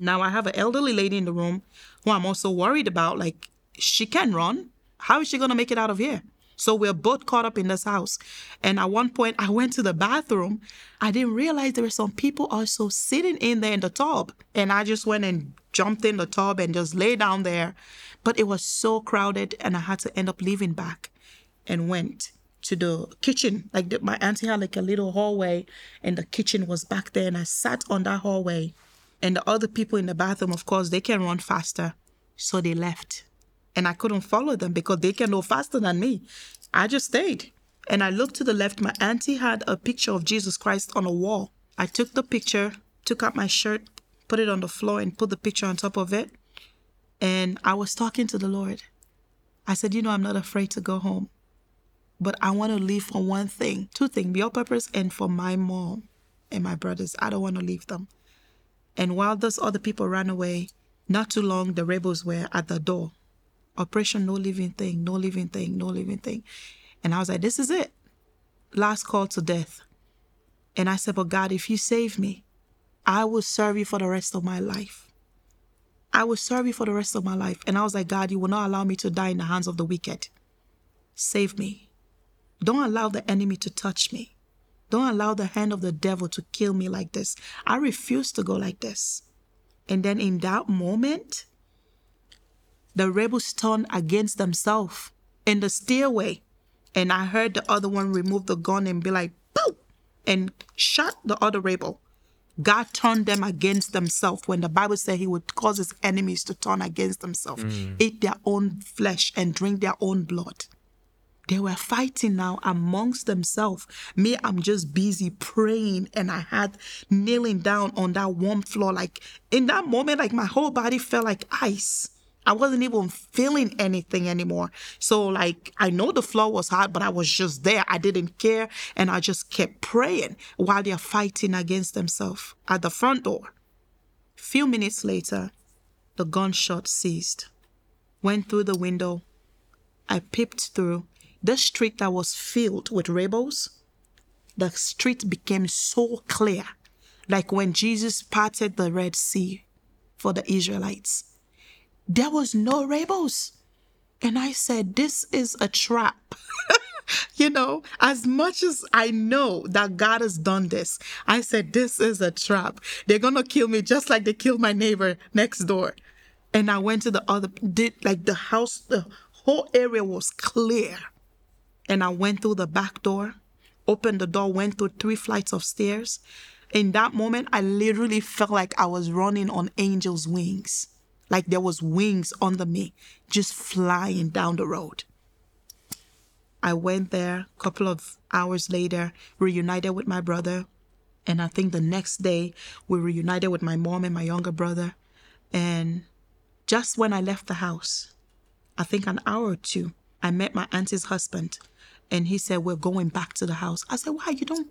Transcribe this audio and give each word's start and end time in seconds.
Now 0.00 0.20
I 0.20 0.30
have 0.30 0.46
an 0.46 0.56
elderly 0.56 0.92
lady 0.92 1.16
in 1.16 1.24
the 1.24 1.32
room 1.32 1.62
who 2.04 2.10
I'm 2.10 2.26
also 2.26 2.50
worried 2.50 2.88
about. 2.88 3.18
Like 3.18 3.48
she 3.78 4.06
can 4.06 4.34
run, 4.34 4.70
how 4.98 5.20
is 5.20 5.28
she 5.28 5.38
going 5.38 5.50
to 5.50 5.56
make 5.56 5.70
it 5.70 5.78
out 5.78 5.90
of 5.90 5.98
here? 5.98 6.22
So 6.58 6.74
we're 6.74 6.92
both 6.92 7.24
caught 7.24 7.44
up 7.44 7.56
in 7.56 7.68
this 7.68 7.84
house. 7.84 8.18
And 8.62 8.80
at 8.80 8.90
one 8.90 9.10
point, 9.10 9.36
I 9.38 9.48
went 9.48 9.72
to 9.74 9.82
the 9.82 9.94
bathroom. 9.94 10.60
I 11.00 11.12
didn't 11.12 11.34
realize 11.34 11.72
there 11.72 11.84
were 11.84 11.90
some 11.90 12.10
people 12.10 12.46
also 12.46 12.88
sitting 12.88 13.36
in 13.36 13.60
there 13.60 13.72
in 13.72 13.80
the 13.80 13.88
tub. 13.88 14.32
And 14.56 14.72
I 14.72 14.82
just 14.82 15.06
went 15.06 15.24
and 15.24 15.54
jumped 15.72 16.04
in 16.04 16.16
the 16.16 16.26
tub 16.26 16.58
and 16.58 16.74
just 16.74 16.96
lay 16.96 17.14
down 17.14 17.44
there. 17.44 17.76
But 18.24 18.40
it 18.40 18.48
was 18.48 18.62
so 18.62 19.00
crowded, 19.00 19.54
and 19.60 19.76
I 19.76 19.80
had 19.80 20.00
to 20.00 20.18
end 20.18 20.28
up 20.28 20.42
leaving 20.42 20.72
back 20.72 21.10
and 21.68 21.88
went 21.88 22.32
to 22.62 22.74
the 22.74 23.06
kitchen. 23.20 23.70
Like 23.72 23.90
the, 23.90 24.00
my 24.00 24.18
auntie 24.20 24.48
had 24.48 24.60
like 24.60 24.76
a 24.76 24.82
little 24.82 25.12
hallway, 25.12 25.64
and 26.02 26.18
the 26.18 26.26
kitchen 26.26 26.66
was 26.66 26.84
back 26.84 27.12
there. 27.12 27.28
And 27.28 27.38
I 27.38 27.44
sat 27.44 27.84
on 27.88 28.02
that 28.02 28.20
hallway. 28.20 28.74
And 29.22 29.36
the 29.36 29.48
other 29.48 29.68
people 29.68 29.96
in 29.96 30.06
the 30.06 30.14
bathroom, 30.14 30.52
of 30.52 30.66
course, 30.66 30.90
they 30.90 31.00
can 31.00 31.22
run 31.22 31.38
faster. 31.38 31.94
So 32.36 32.60
they 32.60 32.74
left 32.74 33.24
and 33.78 33.86
I 33.86 33.92
couldn't 33.92 34.22
follow 34.22 34.56
them 34.56 34.72
because 34.72 34.98
they 34.98 35.12
can 35.12 35.30
go 35.30 35.40
faster 35.40 35.78
than 35.78 36.00
me. 36.00 36.22
I 36.74 36.88
just 36.88 37.06
stayed. 37.06 37.52
And 37.88 38.02
I 38.02 38.10
looked 38.10 38.34
to 38.34 38.44
the 38.44 38.52
left. 38.52 38.80
My 38.80 38.92
auntie 39.00 39.36
had 39.36 39.62
a 39.68 39.76
picture 39.76 40.10
of 40.10 40.24
Jesus 40.24 40.56
Christ 40.56 40.90
on 40.96 41.06
a 41.06 41.12
wall. 41.12 41.52
I 41.78 41.86
took 41.86 42.12
the 42.12 42.24
picture, 42.24 42.72
took 43.04 43.22
out 43.22 43.36
my 43.36 43.46
shirt, 43.46 43.82
put 44.26 44.40
it 44.40 44.48
on 44.48 44.58
the 44.62 44.68
floor, 44.68 45.00
and 45.00 45.16
put 45.16 45.30
the 45.30 45.36
picture 45.36 45.66
on 45.66 45.76
top 45.76 45.96
of 45.96 46.12
it. 46.12 46.32
And 47.20 47.60
I 47.62 47.74
was 47.74 47.94
talking 47.94 48.26
to 48.26 48.36
the 48.36 48.48
Lord. 48.48 48.82
I 49.64 49.74
said, 49.74 49.94
You 49.94 50.02
know, 50.02 50.10
I'm 50.10 50.24
not 50.24 50.34
afraid 50.34 50.72
to 50.72 50.80
go 50.80 50.98
home, 50.98 51.30
but 52.20 52.34
I 52.42 52.50
want 52.50 52.76
to 52.76 52.84
leave 52.84 53.04
for 53.04 53.22
one 53.22 53.46
thing, 53.46 53.90
two 53.94 54.08
things, 54.08 54.36
your 54.36 54.50
purpose 54.50 54.88
and 54.92 55.12
for 55.12 55.28
my 55.28 55.54
mom 55.54 56.08
and 56.50 56.64
my 56.64 56.74
brothers. 56.74 57.14
I 57.20 57.30
don't 57.30 57.42
want 57.42 57.54
to 57.54 57.64
leave 57.64 57.86
them. 57.86 58.08
And 58.96 59.14
while 59.14 59.36
those 59.36 59.56
other 59.56 59.78
people 59.78 60.08
ran 60.08 60.28
away, 60.28 60.66
not 61.08 61.30
too 61.30 61.42
long, 61.42 61.74
the 61.74 61.84
rebels 61.84 62.24
were 62.24 62.48
at 62.50 62.66
the 62.66 62.80
door. 62.80 63.12
Operation 63.78 64.26
No 64.26 64.34
Living 64.34 64.70
Thing, 64.70 65.04
No 65.04 65.12
Living 65.12 65.48
Thing, 65.48 65.78
No 65.78 65.86
Living 65.86 66.18
Thing. 66.18 66.44
And 67.02 67.14
I 67.14 67.20
was 67.20 67.28
like, 67.28 67.40
This 67.40 67.58
is 67.58 67.70
it. 67.70 67.92
Last 68.74 69.04
call 69.04 69.26
to 69.28 69.40
death. 69.40 69.80
And 70.76 70.90
I 70.90 70.96
said, 70.96 71.14
But 71.14 71.28
God, 71.28 71.52
if 71.52 71.70
you 71.70 71.76
save 71.76 72.18
me, 72.18 72.44
I 73.06 73.24
will 73.24 73.42
serve 73.42 73.78
you 73.78 73.84
for 73.84 73.98
the 73.98 74.08
rest 74.08 74.34
of 74.34 74.44
my 74.44 74.58
life. 74.60 75.10
I 76.12 76.24
will 76.24 76.36
serve 76.36 76.66
you 76.66 76.72
for 76.72 76.86
the 76.86 76.92
rest 76.92 77.14
of 77.14 77.24
my 77.24 77.34
life. 77.34 77.58
And 77.66 77.78
I 77.78 77.82
was 77.82 77.94
like, 77.94 78.08
God, 78.08 78.30
you 78.30 78.38
will 78.38 78.48
not 78.48 78.66
allow 78.66 78.84
me 78.84 78.96
to 78.96 79.10
die 79.10 79.28
in 79.28 79.38
the 79.38 79.44
hands 79.44 79.66
of 79.66 79.76
the 79.76 79.84
wicked. 79.84 80.28
Save 81.14 81.58
me. 81.58 81.90
Don't 82.62 82.82
allow 82.82 83.08
the 83.08 83.28
enemy 83.30 83.56
to 83.56 83.70
touch 83.70 84.12
me. 84.12 84.36
Don't 84.90 85.08
allow 85.08 85.34
the 85.34 85.46
hand 85.46 85.72
of 85.72 85.80
the 85.80 85.92
devil 85.92 86.28
to 86.28 86.42
kill 86.52 86.72
me 86.72 86.88
like 86.88 87.12
this. 87.12 87.36
I 87.66 87.76
refuse 87.76 88.32
to 88.32 88.42
go 88.42 88.54
like 88.54 88.80
this. 88.80 89.22
And 89.88 90.02
then 90.02 90.20
in 90.20 90.38
that 90.38 90.68
moment, 90.68 91.46
the 92.98 93.10
rebels 93.10 93.52
turned 93.52 93.86
against 93.92 94.38
themselves 94.38 95.12
in 95.46 95.60
the 95.60 95.70
stairway. 95.70 96.42
And 96.94 97.12
I 97.12 97.26
heard 97.26 97.54
the 97.54 97.70
other 97.70 97.88
one 97.88 98.12
remove 98.12 98.46
the 98.46 98.56
gun 98.56 98.86
and 98.86 99.02
be 99.02 99.10
like, 99.10 99.32
boom, 99.54 99.76
and 100.26 100.52
shot 100.74 101.16
the 101.24 101.42
other 101.42 101.60
rebel. 101.60 102.00
God 102.60 102.92
turned 102.92 103.26
them 103.26 103.44
against 103.44 103.92
themselves 103.92 104.42
when 104.46 104.62
the 104.62 104.68
Bible 104.68 104.96
said 104.96 105.18
he 105.18 105.28
would 105.28 105.54
cause 105.54 105.78
his 105.78 105.94
enemies 106.02 106.42
to 106.44 106.54
turn 106.54 106.82
against 106.82 107.20
themselves, 107.20 107.62
mm. 107.62 107.94
eat 108.00 108.20
their 108.20 108.34
own 108.44 108.80
flesh 108.80 109.32
and 109.36 109.54
drink 109.54 109.80
their 109.80 109.94
own 110.00 110.24
blood. 110.24 110.64
They 111.48 111.60
were 111.60 111.76
fighting 111.76 112.36
now 112.36 112.58
amongst 112.62 113.26
themselves. 113.26 113.86
Me, 114.16 114.36
I'm 114.42 114.60
just 114.60 114.92
busy 114.92 115.30
praying 115.30 116.10
and 116.14 116.30
I 116.30 116.40
had 116.40 116.76
kneeling 117.08 117.60
down 117.60 117.92
on 117.96 118.12
that 118.14 118.34
warm 118.34 118.62
floor. 118.62 118.92
Like 118.92 119.20
in 119.50 119.66
that 119.66 119.86
moment, 119.86 120.18
like 120.18 120.32
my 120.32 120.44
whole 120.44 120.70
body 120.70 120.98
felt 120.98 121.24
like 121.24 121.44
ice. 121.62 122.10
I 122.48 122.52
wasn't 122.52 122.82
even 122.82 123.10
feeling 123.10 123.74
anything 123.78 124.26
anymore. 124.26 124.72
So, 124.98 125.26
like, 125.26 125.70
I 125.76 125.90
know 125.90 126.12
the 126.12 126.22
floor 126.22 126.50
was 126.50 126.70
hot, 126.70 126.94
but 126.94 127.02
I 127.02 127.10
was 127.10 127.30
just 127.30 127.62
there. 127.62 127.84
I 127.86 127.98
didn't 127.98 128.38
care. 128.38 128.70
And 128.96 129.10
I 129.10 129.20
just 129.20 129.50
kept 129.50 129.82
praying 129.82 130.36
while 130.56 130.82
they're 130.82 130.96
fighting 130.96 131.52
against 131.52 131.92
themselves 131.92 132.54
at 132.66 132.80
the 132.80 132.88
front 132.88 133.24
door. 133.24 133.52
Few 134.34 134.66
minutes 134.66 135.04
later, 135.04 135.50
the 136.16 136.24
gunshot 136.24 136.88
ceased. 136.88 137.50
Went 138.22 138.48
through 138.48 138.64
the 138.64 138.78
window. 138.78 139.20
I 140.08 140.20
peeped 140.20 140.70
through. 140.74 141.04
The 141.42 141.58
street 141.58 141.98
that 141.98 142.14
was 142.14 142.34
filled 142.34 142.90
with 142.90 143.10
rebels, 143.10 143.68
the 144.56 144.70
street 144.70 145.28
became 145.28 145.68
so 145.68 146.22
clear, 146.28 146.64
like 147.28 147.52
when 147.52 147.74
Jesus 147.74 148.22
parted 148.22 148.78
the 148.78 148.90
Red 148.90 149.16
Sea 149.16 149.66
for 150.16 150.32
the 150.32 150.50
Israelites 150.50 151.24
there 152.08 152.30
was 152.30 152.54
no 152.54 152.86
rebels. 152.86 153.52
And 154.22 154.38
I 154.38 154.52
said, 154.52 154.96
this 154.96 155.24
is 155.30 155.56
a 155.60 155.68
trap. 155.68 156.34
you 157.36 157.50
know, 157.50 157.82
as 158.00 158.26
much 158.26 158.62
as 158.62 158.84
I 158.92 159.10
know 159.10 159.64
that 159.68 159.96
God 159.96 160.22
has 160.22 160.38
done 160.38 160.68
this, 160.68 160.98
I 161.26 161.42
said, 161.42 161.72
this 161.72 162.00
is 162.00 162.20
a 162.20 162.30
trap. 162.30 162.80
They're 163.06 163.18
going 163.18 163.34
to 163.34 163.44
kill 163.44 163.68
me 163.68 163.82
just 163.82 164.10
like 164.10 164.24
they 164.24 164.32
killed 164.32 164.60
my 164.60 164.72
neighbor 164.72 165.16
next 165.34 165.60
door. 165.60 165.94
And 166.52 166.70
I 166.70 166.78
went 166.78 167.02
to 167.02 167.10
the 167.10 167.22
other, 167.28 167.48
did 167.48 168.04
like 168.04 168.24
the 168.24 168.34
house, 168.34 168.78
the 168.78 169.06
whole 169.44 169.68
area 169.74 170.02
was 170.02 170.30
clear. 170.30 170.96
And 171.88 172.02
I 172.02 172.08
went 172.08 172.42
through 172.42 172.56
the 172.56 172.66
back 172.66 173.02
door, 173.02 173.34
opened 173.86 174.20
the 174.20 174.26
door, 174.26 174.52
went 174.52 174.78
through 174.78 174.92
three 174.98 175.14
flights 175.14 175.52
of 175.52 175.62
stairs. 175.62 176.20
In 176.72 176.92
that 176.92 177.14
moment, 177.14 177.48
I 177.52 177.60
literally 177.60 178.20
felt 178.20 178.50
like 178.50 178.78
I 178.78 178.86
was 178.86 179.12
running 179.12 179.48
on 179.48 179.70
angel's 179.78 180.26
wings 180.26 180.88
like 181.30 181.46
there 181.46 181.60
was 181.60 181.82
wings 181.82 182.32
under 182.40 182.66
me 182.66 182.92
just 183.28 183.52
flying 183.54 184.28
down 184.28 184.56
the 184.56 184.66
road. 184.66 185.04
I 186.62 186.74
went 186.74 187.10
there 187.10 187.46
a 187.56 187.60
couple 187.60 187.88
of 187.88 188.16
hours 188.32 188.70
later, 188.70 189.12
reunited 189.38 189.92
with 189.92 190.06
my 190.06 190.20
brother. 190.20 190.66
And 191.26 191.40
I 191.42 191.48
think 191.48 191.72
the 191.72 191.80
next 191.80 192.18
day 192.18 192.54
we 192.88 192.98
reunited 192.98 193.50
with 193.50 193.62
my 193.62 193.76
mom 193.76 194.04
and 194.04 194.14
my 194.14 194.22
younger 194.22 194.52
brother. 194.52 194.94
And 195.52 196.04
just 196.66 196.98
when 196.98 197.12
I 197.12 197.20
left 197.20 197.46
the 197.46 197.54
house, 197.54 198.14
I 198.76 198.84
think 198.84 199.06
an 199.06 199.20
hour 199.26 199.50
or 199.50 199.56
two, 199.56 199.92
I 200.22 200.30
met 200.30 200.54
my 200.54 200.66
auntie's 200.72 201.04
husband. 201.04 201.58
And 202.10 202.28
he 202.28 202.38
said, 202.38 202.58
We're 202.58 202.76
going 202.76 203.08
back 203.08 203.34
to 203.34 203.46
the 203.46 203.54
house. 203.54 203.84
I 203.88 203.96
said, 203.96 204.10
Why? 204.10 204.30
You 204.30 204.46
don't 204.46 204.68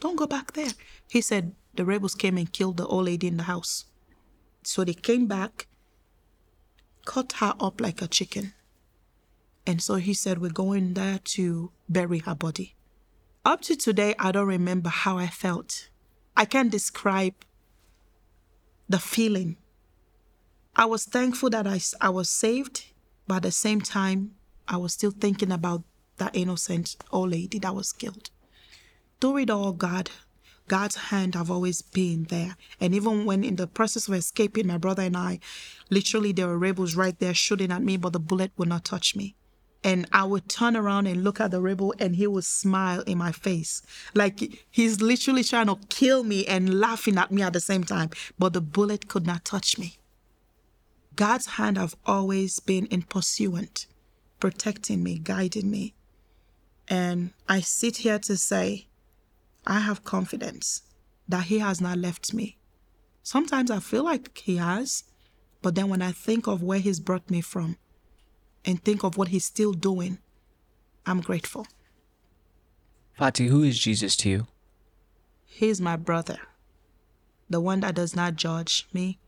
don't 0.00 0.16
go 0.16 0.26
back 0.26 0.52
there. 0.52 0.70
He 1.08 1.20
said, 1.20 1.54
The 1.74 1.84
rebels 1.84 2.14
came 2.14 2.36
and 2.36 2.52
killed 2.52 2.76
the 2.76 2.86
old 2.86 3.06
lady 3.06 3.28
in 3.28 3.36
the 3.36 3.44
house. 3.44 3.84
So 4.62 4.84
they 4.84 4.94
came 4.94 5.26
back 5.26 5.66
cut 7.10 7.32
her 7.40 7.54
up 7.58 7.80
like 7.80 8.00
a 8.00 8.06
chicken. 8.06 8.52
And 9.66 9.82
so 9.82 9.96
he 9.96 10.14
said, 10.14 10.38
We're 10.40 10.52
going 10.52 10.94
there 10.94 11.18
to 11.36 11.72
bury 11.88 12.20
her 12.20 12.36
body. 12.36 12.76
Up 13.44 13.62
to 13.62 13.74
today, 13.74 14.14
I 14.16 14.30
don't 14.30 14.46
remember 14.46 14.90
how 14.90 15.18
I 15.18 15.26
felt. 15.26 15.88
I 16.36 16.44
can't 16.44 16.70
describe 16.70 17.34
the 18.88 19.00
feeling. 19.00 19.56
I 20.76 20.84
was 20.84 21.04
thankful 21.04 21.50
that 21.50 21.66
I, 21.66 21.80
I 22.00 22.10
was 22.10 22.30
saved, 22.30 22.86
but 23.26 23.36
at 23.36 23.42
the 23.42 23.50
same 23.50 23.80
time, 23.80 24.36
I 24.68 24.76
was 24.76 24.92
still 24.92 25.10
thinking 25.10 25.50
about 25.50 25.82
that 26.18 26.36
innocent 26.36 26.94
old 27.10 27.30
lady 27.32 27.58
that 27.58 27.74
was 27.74 27.92
killed. 27.92 28.30
Through 29.20 29.38
it 29.38 29.50
all, 29.50 29.72
God 29.72 30.10
God's 30.70 30.94
hand 30.94 31.34
have 31.34 31.50
always 31.50 31.82
been 31.82 32.28
there. 32.30 32.56
And 32.80 32.94
even 32.94 33.24
when 33.24 33.42
in 33.42 33.56
the 33.56 33.66
process 33.66 34.06
of 34.06 34.14
escaping, 34.14 34.68
my 34.68 34.78
brother 34.78 35.02
and 35.02 35.16
I, 35.16 35.40
literally 35.90 36.30
there 36.30 36.46
were 36.46 36.56
rebels 36.56 36.94
right 36.94 37.18
there 37.18 37.34
shooting 37.34 37.72
at 37.72 37.82
me, 37.82 37.96
but 37.96 38.12
the 38.12 38.20
bullet 38.20 38.52
would 38.56 38.68
not 38.68 38.84
touch 38.84 39.16
me. 39.16 39.34
And 39.82 40.06
I 40.12 40.22
would 40.22 40.48
turn 40.48 40.76
around 40.76 41.08
and 41.08 41.24
look 41.24 41.40
at 41.40 41.50
the 41.50 41.60
rebel 41.60 41.92
and 41.98 42.14
he 42.14 42.28
would 42.28 42.44
smile 42.44 43.00
in 43.00 43.18
my 43.18 43.32
face. 43.32 43.82
Like 44.14 44.64
he's 44.70 45.00
literally 45.00 45.42
trying 45.42 45.66
to 45.66 45.76
kill 45.88 46.22
me 46.22 46.46
and 46.46 46.78
laughing 46.78 47.18
at 47.18 47.32
me 47.32 47.42
at 47.42 47.52
the 47.52 47.60
same 47.60 47.82
time, 47.82 48.10
but 48.38 48.52
the 48.52 48.60
bullet 48.60 49.08
could 49.08 49.26
not 49.26 49.44
touch 49.44 49.76
me. 49.76 49.98
God's 51.16 51.46
hand 51.46 51.78
have 51.78 51.96
always 52.06 52.60
been 52.60 52.86
in 52.86 53.02
pursuant, 53.02 53.88
protecting 54.38 55.02
me, 55.02 55.18
guiding 55.18 55.68
me. 55.68 55.94
And 56.86 57.32
I 57.48 57.58
sit 57.58 57.96
here 57.96 58.20
to 58.20 58.36
say, 58.36 58.86
I 59.70 59.78
have 59.78 60.02
confidence 60.02 60.82
that 61.28 61.44
He 61.44 61.60
has 61.60 61.80
not 61.80 61.96
left 61.96 62.34
me. 62.34 62.58
Sometimes 63.22 63.70
I 63.70 63.78
feel 63.78 64.02
like 64.02 64.36
He 64.36 64.56
has, 64.56 65.04
but 65.62 65.76
then 65.76 65.88
when 65.88 66.02
I 66.02 66.10
think 66.10 66.48
of 66.48 66.60
where 66.60 66.80
He's 66.80 66.98
brought 66.98 67.30
me 67.30 67.40
from 67.40 67.76
and 68.64 68.82
think 68.82 69.04
of 69.04 69.16
what 69.16 69.28
He's 69.28 69.44
still 69.44 69.72
doing, 69.72 70.18
I'm 71.06 71.20
grateful. 71.20 71.68
Fati, 73.16 73.46
who 73.46 73.62
is 73.62 73.78
Jesus 73.78 74.16
to 74.16 74.28
you? 74.28 74.46
He's 75.44 75.80
my 75.80 75.94
brother, 75.94 76.38
the 77.48 77.60
one 77.60 77.78
that 77.80 77.94
does 77.94 78.16
not 78.16 78.34
judge 78.34 78.88
me 78.92 79.20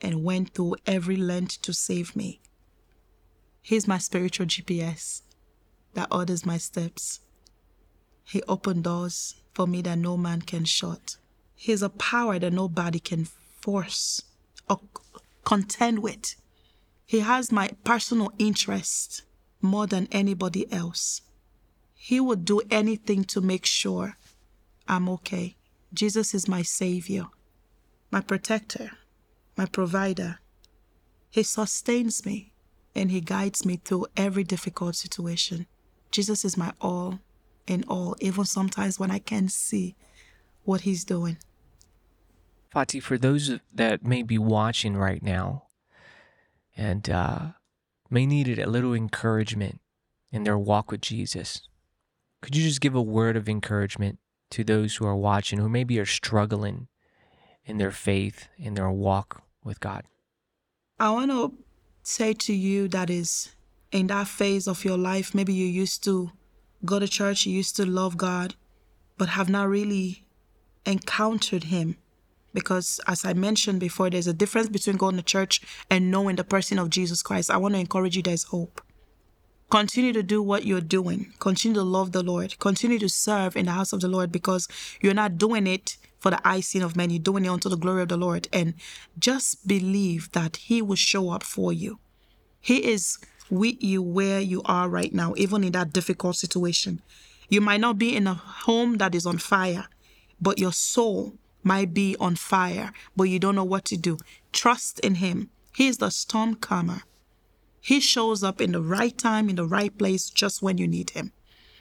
and 0.00 0.24
went 0.24 0.54
through 0.54 0.74
every 0.86 1.16
length 1.16 1.62
to 1.62 1.72
save 1.72 2.16
me. 2.16 2.40
He's 3.62 3.86
my 3.86 3.98
spiritual 3.98 4.46
GPS 4.46 5.22
that 5.94 6.08
orders 6.10 6.44
my 6.44 6.58
steps. 6.58 7.20
He 8.28 8.42
opened 8.42 8.84
doors 8.84 9.36
for 9.54 9.66
me 9.66 9.80
that 9.82 9.96
no 9.96 10.18
man 10.18 10.42
can 10.42 10.66
shut. 10.66 11.16
He's 11.54 11.80
a 11.80 11.88
power 11.88 12.38
that 12.38 12.52
nobody 12.52 13.00
can 13.00 13.26
force 13.60 14.22
or 14.68 14.80
contend 15.44 16.00
with. 16.00 16.36
He 17.06 17.20
has 17.20 17.50
my 17.50 17.70
personal 17.84 18.30
interest 18.38 19.22
more 19.62 19.86
than 19.86 20.08
anybody 20.12 20.70
else. 20.70 21.22
He 21.94 22.20
would 22.20 22.44
do 22.44 22.60
anything 22.70 23.24
to 23.24 23.40
make 23.40 23.64
sure 23.64 24.18
I'm 24.86 25.08
okay. 25.08 25.56
Jesus 25.94 26.34
is 26.34 26.46
my 26.46 26.60
Savior, 26.60 27.24
my 28.10 28.20
protector, 28.20 28.90
my 29.56 29.64
provider. 29.64 30.38
He 31.30 31.42
sustains 31.42 32.26
me 32.26 32.52
and 32.94 33.10
He 33.10 33.22
guides 33.22 33.64
me 33.64 33.80
through 33.82 34.06
every 34.18 34.44
difficult 34.44 34.96
situation. 34.96 35.66
Jesus 36.10 36.44
is 36.44 36.58
my 36.58 36.74
all 36.78 37.20
in 37.70 37.84
all, 37.84 38.16
even 38.20 38.44
sometimes 38.44 38.98
when 38.98 39.10
I 39.10 39.18
can't 39.18 39.50
see 39.50 39.96
what 40.64 40.82
He's 40.82 41.04
doing. 41.04 41.38
Fati, 42.74 43.02
for 43.02 43.16
those 43.16 43.58
that 43.74 44.04
may 44.04 44.22
be 44.22 44.38
watching 44.38 44.96
right 44.96 45.22
now 45.22 45.64
and 46.76 47.08
uh, 47.08 47.40
may 48.10 48.26
need 48.26 48.58
a 48.58 48.68
little 48.68 48.94
encouragement 48.94 49.80
in 50.30 50.44
their 50.44 50.58
walk 50.58 50.90
with 50.90 51.00
Jesus, 51.00 51.68
could 52.42 52.54
you 52.54 52.62
just 52.62 52.80
give 52.80 52.94
a 52.94 53.02
word 53.02 53.36
of 53.36 53.48
encouragement 53.48 54.18
to 54.50 54.64
those 54.64 54.96
who 54.96 55.06
are 55.06 55.16
watching 55.16 55.58
who 55.58 55.68
maybe 55.68 55.98
are 55.98 56.06
struggling 56.06 56.88
in 57.64 57.78
their 57.78 57.90
faith, 57.90 58.48
in 58.56 58.74
their 58.74 58.90
walk 58.90 59.42
with 59.64 59.80
God? 59.80 60.04
I 60.98 61.10
want 61.10 61.30
to 61.30 61.52
say 62.02 62.32
to 62.32 62.52
you 62.52 62.88
that 62.88 63.10
is 63.10 63.54
in 63.92 64.08
that 64.08 64.28
phase 64.28 64.66
of 64.66 64.84
your 64.84 64.98
life, 64.98 65.34
maybe 65.34 65.54
you 65.54 65.66
used 65.66 66.04
to 66.04 66.32
go 66.84 66.98
to 66.98 67.08
church, 67.08 67.46
you 67.46 67.54
used 67.54 67.76
to 67.76 67.86
love 67.86 68.16
God, 68.16 68.54
but 69.16 69.30
have 69.30 69.48
not 69.48 69.68
really 69.68 70.24
encountered 70.86 71.64
Him. 71.64 71.96
Because, 72.54 73.00
as 73.06 73.24
I 73.24 73.34
mentioned 73.34 73.78
before, 73.78 74.10
there's 74.10 74.26
a 74.26 74.32
difference 74.32 74.68
between 74.68 74.96
going 74.96 75.16
to 75.16 75.22
church 75.22 75.60
and 75.90 76.10
knowing 76.10 76.36
the 76.36 76.44
person 76.44 76.78
of 76.78 76.90
Jesus 76.90 77.22
Christ. 77.22 77.50
I 77.50 77.56
want 77.56 77.74
to 77.74 77.80
encourage 77.80 78.16
you 78.16 78.22
there's 78.22 78.44
hope. 78.44 78.80
Continue 79.70 80.14
to 80.14 80.22
do 80.22 80.42
what 80.42 80.64
you're 80.64 80.80
doing. 80.80 81.34
Continue 81.40 81.74
to 81.74 81.84
love 81.84 82.12
the 82.12 82.22
Lord. 82.22 82.58
Continue 82.58 82.98
to 83.00 83.08
serve 83.08 83.54
in 83.54 83.66
the 83.66 83.72
house 83.72 83.92
of 83.92 84.00
the 84.00 84.08
Lord 84.08 84.32
because 84.32 84.66
you're 85.02 85.12
not 85.12 85.36
doing 85.36 85.66
it 85.66 85.98
for 86.20 86.30
the 86.30 86.40
icing 86.42 86.82
of 86.82 86.96
men. 86.96 87.10
You're 87.10 87.18
doing 87.18 87.44
it 87.44 87.48
unto 87.48 87.68
the 87.68 87.76
glory 87.76 88.02
of 88.02 88.08
the 88.08 88.16
Lord. 88.16 88.48
And 88.50 88.74
just 89.18 89.68
believe 89.68 90.32
that 90.32 90.56
He 90.56 90.80
will 90.80 90.96
show 90.96 91.30
up 91.30 91.42
for 91.42 91.70
you. 91.70 91.98
He 92.60 92.90
is 92.90 93.18
with 93.50 93.82
you 93.82 94.02
where 94.02 94.40
you 94.40 94.62
are 94.64 94.88
right 94.88 95.12
now, 95.12 95.34
even 95.36 95.64
in 95.64 95.72
that 95.72 95.92
difficult 95.92 96.36
situation. 96.36 97.00
You 97.48 97.60
might 97.60 97.80
not 97.80 97.98
be 97.98 98.14
in 98.14 98.26
a 98.26 98.34
home 98.34 98.98
that 98.98 99.14
is 99.14 99.26
on 99.26 99.38
fire, 99.38 99.86
but 100.40 100.58
your 100.58 100.72
soul 100.72 101.34
might 101.62 101.94
be 101.94 102.16
on 102.20 102.36
fire, 102.36 102.92
but 103.16 103.24
you 103.24 103.38
don't 103.38 103.54
know 103.54 103.64
what 103.64 103.84
to 103.86 103.96
do. 103.96 104.18
Trust 104.52 105.00
in 105.00 105.16
Him. 105.16 105.50
He 105.74 105.88
is 105.88 105.98
the 105.98 106.10
storm 106.10 106.54
calmer. 106.56 107.02
He 107.80 108.00
shows 108.00 108.42
up 108.42 108.60
in 108.60 108.72
the 108.72 108.82
right 108.82 109.16
time, 109.16 109.48
in 109.48 109.56
the 109.56 109.66
right 109.66 109.96
place, 109.96 110.28
just 110.28 110.62
when 110.62 110.78
you 110.78 110.86
need 110.86 111.10
Him. 111.10 111.32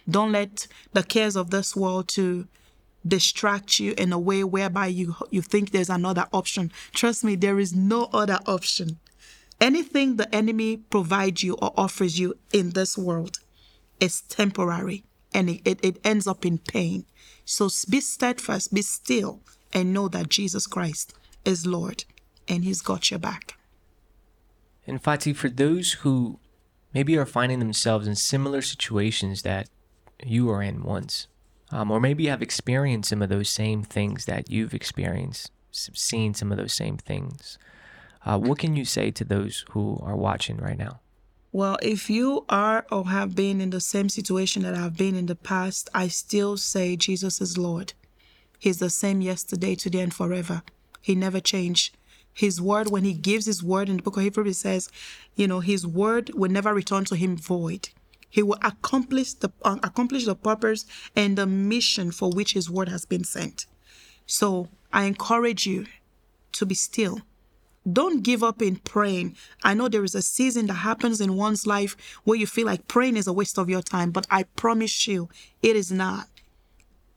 Don't 0.09 0.32
let 0.32 0.68
the 0.93 1.03
cares 1.03 1.36
of 1.36 1.49
this 1.49 1.76
world 1.76 2.07
to 2.09 2.47
distract 3.05 3.80
you 3.80 3.93
in 3.97 4.11
a 4.11 4.20
way 4.20 4.43
whereby 4.43 4.88
you 4.88 5.15
you 5.32 5.41
think 5.41 5.72
there's 5.72 5.89
another 5.89 6.28
option. 6.34 6.72
Trust 6.93 7.24
me, 7.24 7.36
there 7.36 7.59
is 7.59 7.74
no 7.74 8.09
other 8.13 8.39
option. 8.45 8.99
Anything 9.60 10.16
the 10.16 10.34
enemy 10.34 10.78
provides 10.78 11.43
you 11.43 11.55
or 11.55 11.74
offers 11.76 12.20
you 12.20 12.36
in 12.53 12.72
this 12.72 12.97
world 12.97 13.39
is 13.99 14.22
temporary 14.22 15.03
and 15.34 15.49
it, 15.49 15.62
it, 15.66 15.80
it 15.84 15.99
ends 16.03 16.28
up 16.28 16.45
in 16.45 16.58
pain. 16.58 17.05
So 17.45 17.70
be 17.89 18.01
steadfast, 18.01 18.74
be 18.74 18.82
still, 18.82 19.41
and 19.74 19.93
know 19.93 20.08
that 20.10 20.30
Jesus 20.30 20.68
Christ 20.68 21.14
is 21.45 21.66
Lord 21.66 22.05
and 22.47 22.64
He's 22.64 22.82
got 22.82 23.10
your 23.10 23.20
back. 23.20 23.58
And 24.86 25.01
Fati, 25.01 25.36
for 25.36 25.49
those 25.49 25.93
who 25.93 26.39
maybe 26.93 27.18
are 27.18 27.26
finding 27.26 27.60
themselves 27.60 28.08
in 28.08 28.16
similar 28.16 28.62
situations 28.62 29.41
that 29.41 29.70
you 30.24 30.45
were 30.45 30.62
in 30.62 30.84
once, 30.84 31.28
um, 31.72 31.91
or 31.91 31.99
maybe 31.99 32.28
have 32.28 32.41
experienced 32.41 33.10
some 33.10 33.22
of 33.22 33.30
those 33.30 33.49
same 33.49 33.84
things 33.84 34.26
that 34.26 34.49
you've 34.49 34.74
experienced, 34.74 35.51
seen 35.72 36.34
some 36.34 36.51
of 36.51 36.58
those 36.58 36.74
same 36.74 36.97
things, 36.97 37.58
uh, 38.28 38.38
what 38.38 38.59
can 38.59 38.75
you 38.75 38.84
say 38.84 39.09
to 39.11 39.23
those 39.23 39.63
who 39.69 39.99
are 40.03 40.15
watching 40.15 40.57
right 40.57 40.78
now? 40.78 40.99
Well, 41.53 41.78
if 41.82 42.09
you 42.09 42.45
are 42.49 42.86
or 42.91 43.07
have 43.07 43.36
been 43.36 43.61
in 43.61 43.69
the 43.69 43.80
same 43.80 44.09
situation 44.09 44.63
that 44.63 44.75
I've 44.75 44.97
been 44.97 45.15
in 45.15 45.28
the 45.28 45.36
past, 45.36 45.89
I 45.93 46.09
still 46.09 46.57
say 46.57 46.97
Jesus 46.97 47.39
is 47.39 47.57
Lord. 47.57 47.93
He's 48.59 48.80
the 48.80 48.89
same 48.89 49.21
yesterday, 49.21 49.75
today, 49.75 50.01
and 50.01 50.13
forever. 50.13 50.61
He 51.01 51.15
never 51.15 51.39
changed. 51.39 51.95
His 52.34 52.61
word, 52.61 52.89
when 52.89 53.05
he 53.05 53.13
gives 53.13 53.45
his 53.45 53.63
word 53.63 53.88
in 53.88 53.97
the 53.97 54.03
book 54.03 54.17
of 54.17 54.23
Hebrews, 54.23 54.57
says, 54.57 54.89
you 55.36 55.47
know, 55.47 55.61
his 55.61 55.88
word 55.88 56.32
will 56.36 56.51
never 56.51 56.73
return 56.73 57.05
to 57.05 57.15
him 57.15 57.38
void. 57.38 57.89
He 58.30 58.43
will 58.43 58.59
accomplish 58.61 59.34
the 59.34 59.49
uh, 59.63 59.78
accomplish 59.84 60.25
the 60.25 60.36
purpose 60.36 60.86
and 61.15 61.38
the 61.38 61.47
mission 61.47 62.11
for 62.11 62.30
which 62.30 62.53
his 62.53 62.69
word 62.69 62.89
has 62.89 63.05
been 63.05 63.23
sent. 63.23 63.65
So 64.25 64.67
I 64.91 65.05
encourage 65.05 65.65
you 65.65 65.86
to 66.51 66.65
be 66.65 66.75
still. 66.75 67.21
Don't 67.91 68.23
give 68.23 68.43
up 68.43 68.61
in 68.61 68.77
praying. 68.77 69.35
I 69.63 69.73
know 69.73 69.88
there 69.88 70.03
is 70.03 70.15
a 70.15 70.21
season 70.21 70.67
that 70.67 70.73
happens 70.73 71.21
in 71.21 71.35
one's 71.38 71.65
life 71.65 71.95
where 72.23 72.38
you 72.38 72.45
feel 72.45 72.65
like 72.65 72.88
praying 72.88 73.15
is 73.15 73.27
a 73.27 73.33
waste 73.33 73.57
of 73.57 73.69
your 73.69 73.81
time, 73.81 74.11
but 74.11 74.27
I 74.29 74.43
promise 74.43 75.07
you, 75.07 75.29
it 75.61 75.75
is 75.75 75.91
not. 75.91 76.27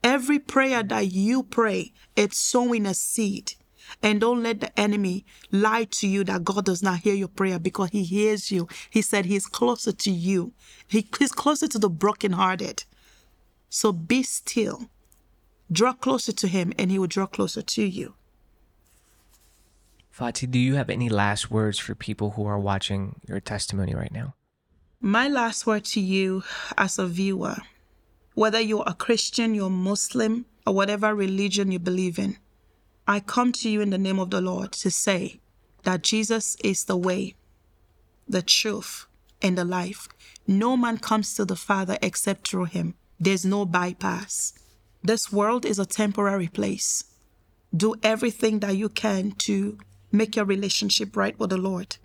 Every 0.03 0.39
prayer 0.39 0.81
that 0.83 1.11
you 1.11 1.43
pray, 1.43 1.91
it's 2.15 2.39
sowing 2.39 2.85
a 2.85 2.93
seed. 2.93 3.53
And 4.01 4.21
don't 4.21 4.41
let 4.41 4.61
the 4.61 4.79
enemy 4.79 5.25
lie 5.51 5.83
to 5.85 6.07
you 6.07 6.23
that 6.23 6.43
God 6.43 6.65
does 6.65 6.81
not 6.81 6.99
hear 6.99 7.13
your 7.13 7.27
prayer 7.27 7.59
because 7.59 7.89
he 7.89 8.03
hears 8.03 8.51
you. 8.51 8.67
He 8.89 9.01
said 9.01 9.25
he's 9.25 9.47
closer 9.47 9.91
to 9.91 10.11
you. 10.11 10.53
He, 10.87 11.07
he's 11.19 11.31
closer 11.31 11.67
to 11.67 11.79
the 11.79 11.89
brokenhearted. 11.89 12.85
So 13.69 13.91
be 13.91 14.23
still. 14.23 14.89
Draw 15.71 15.93
closer 15.93 16.31
to 16.31 16.47
him 16.47 16.73
and 16.77 16.89
he 16.89 16.99
will 16.99 17.07
draw 17.07 17.25
closer 17.25 17.61
to 17.61 17.83
you. 17.83 18.15
Fati, 20.11 20.49
do 20.49 20.59
you 20.59 20.75
have 20.75 20.89
any 20.89 21.07
last 21.07 21.49
words 21.49 21.79
for 21.79 21.95
people 21.95 22.31
who 22.31 22.45
are 22.45 22.59
watching 22.59 23.21
your 23.27 23.39
testimony 23.39 23.95
right 23.95 24.11
now? 24.11 24.35
My 24.99 25.29
last 25.29 25.65
word 25.65 25.85
to 25.85 26.01
you 26.01 26.43
as 26.77 26.99
a 26.99 27.07
viewer, 27.07 27.57
whether 28.33 28.59
you're 28.59 28.83
a 28.85 28.93
Christian, 28.93 29.55
you're 29.55 29.69
Muslim, 29.69 30.45
or 30.67 30.73
whatever 30.73 31.15
religion 31.15 31.71
you 31.71 31.79
believe 31.79 32.19
in, 32.19 32.37
I 33.07 33.21
come 33.21 33.51
to 33.53 33.69
you 33.69 33.81
in 33.81 33.89
the 33.89 33.97
name 33.97 34.19
of 34.19 34.29
the 34.29 34.41
Lord 34.41 34.73
to 34.73 34.91
say 34.91 35.39
that 35.83 36.03
Jesus 36.03 36.55
is 36.63 36.85
the 36.85 36.97
way, 36.97 37.35
the 38.27 38.41
truth, 38.41 39.07
and 39.41 39.57
the 39.57 39.65
life. 39.65 40.07
No 40.45 40.77
man 40.77 40.97
comes 40.97 41.33
to 41.35 41.45
the 41.45 41.55
Father 41.55 41.97
except 42.01 42.47
through 42.47 42.65
him. 42.65 42.95
There's 43.19 43.45
no 43.45 43.65
bypass. 43.65 44.53
This 45.01 45.31
world 45.31 45.65
is 45.65 45.79
a 45.79 45.85
temporary 45.85 46.47
place. 46.47 47.05
Do 47.75 47.95
everything 48.03 48.59
that 48.59 48.75
you 48.75 48.89
can 48.89 49.31
to 49.39 49.77
make 50.11 50.35
your 50.35 50.45
relationship 50.45 51.15
right 51.15 51.37
with 51.39 51.49
the 51.49 51.57
Lord. 51.57 51.97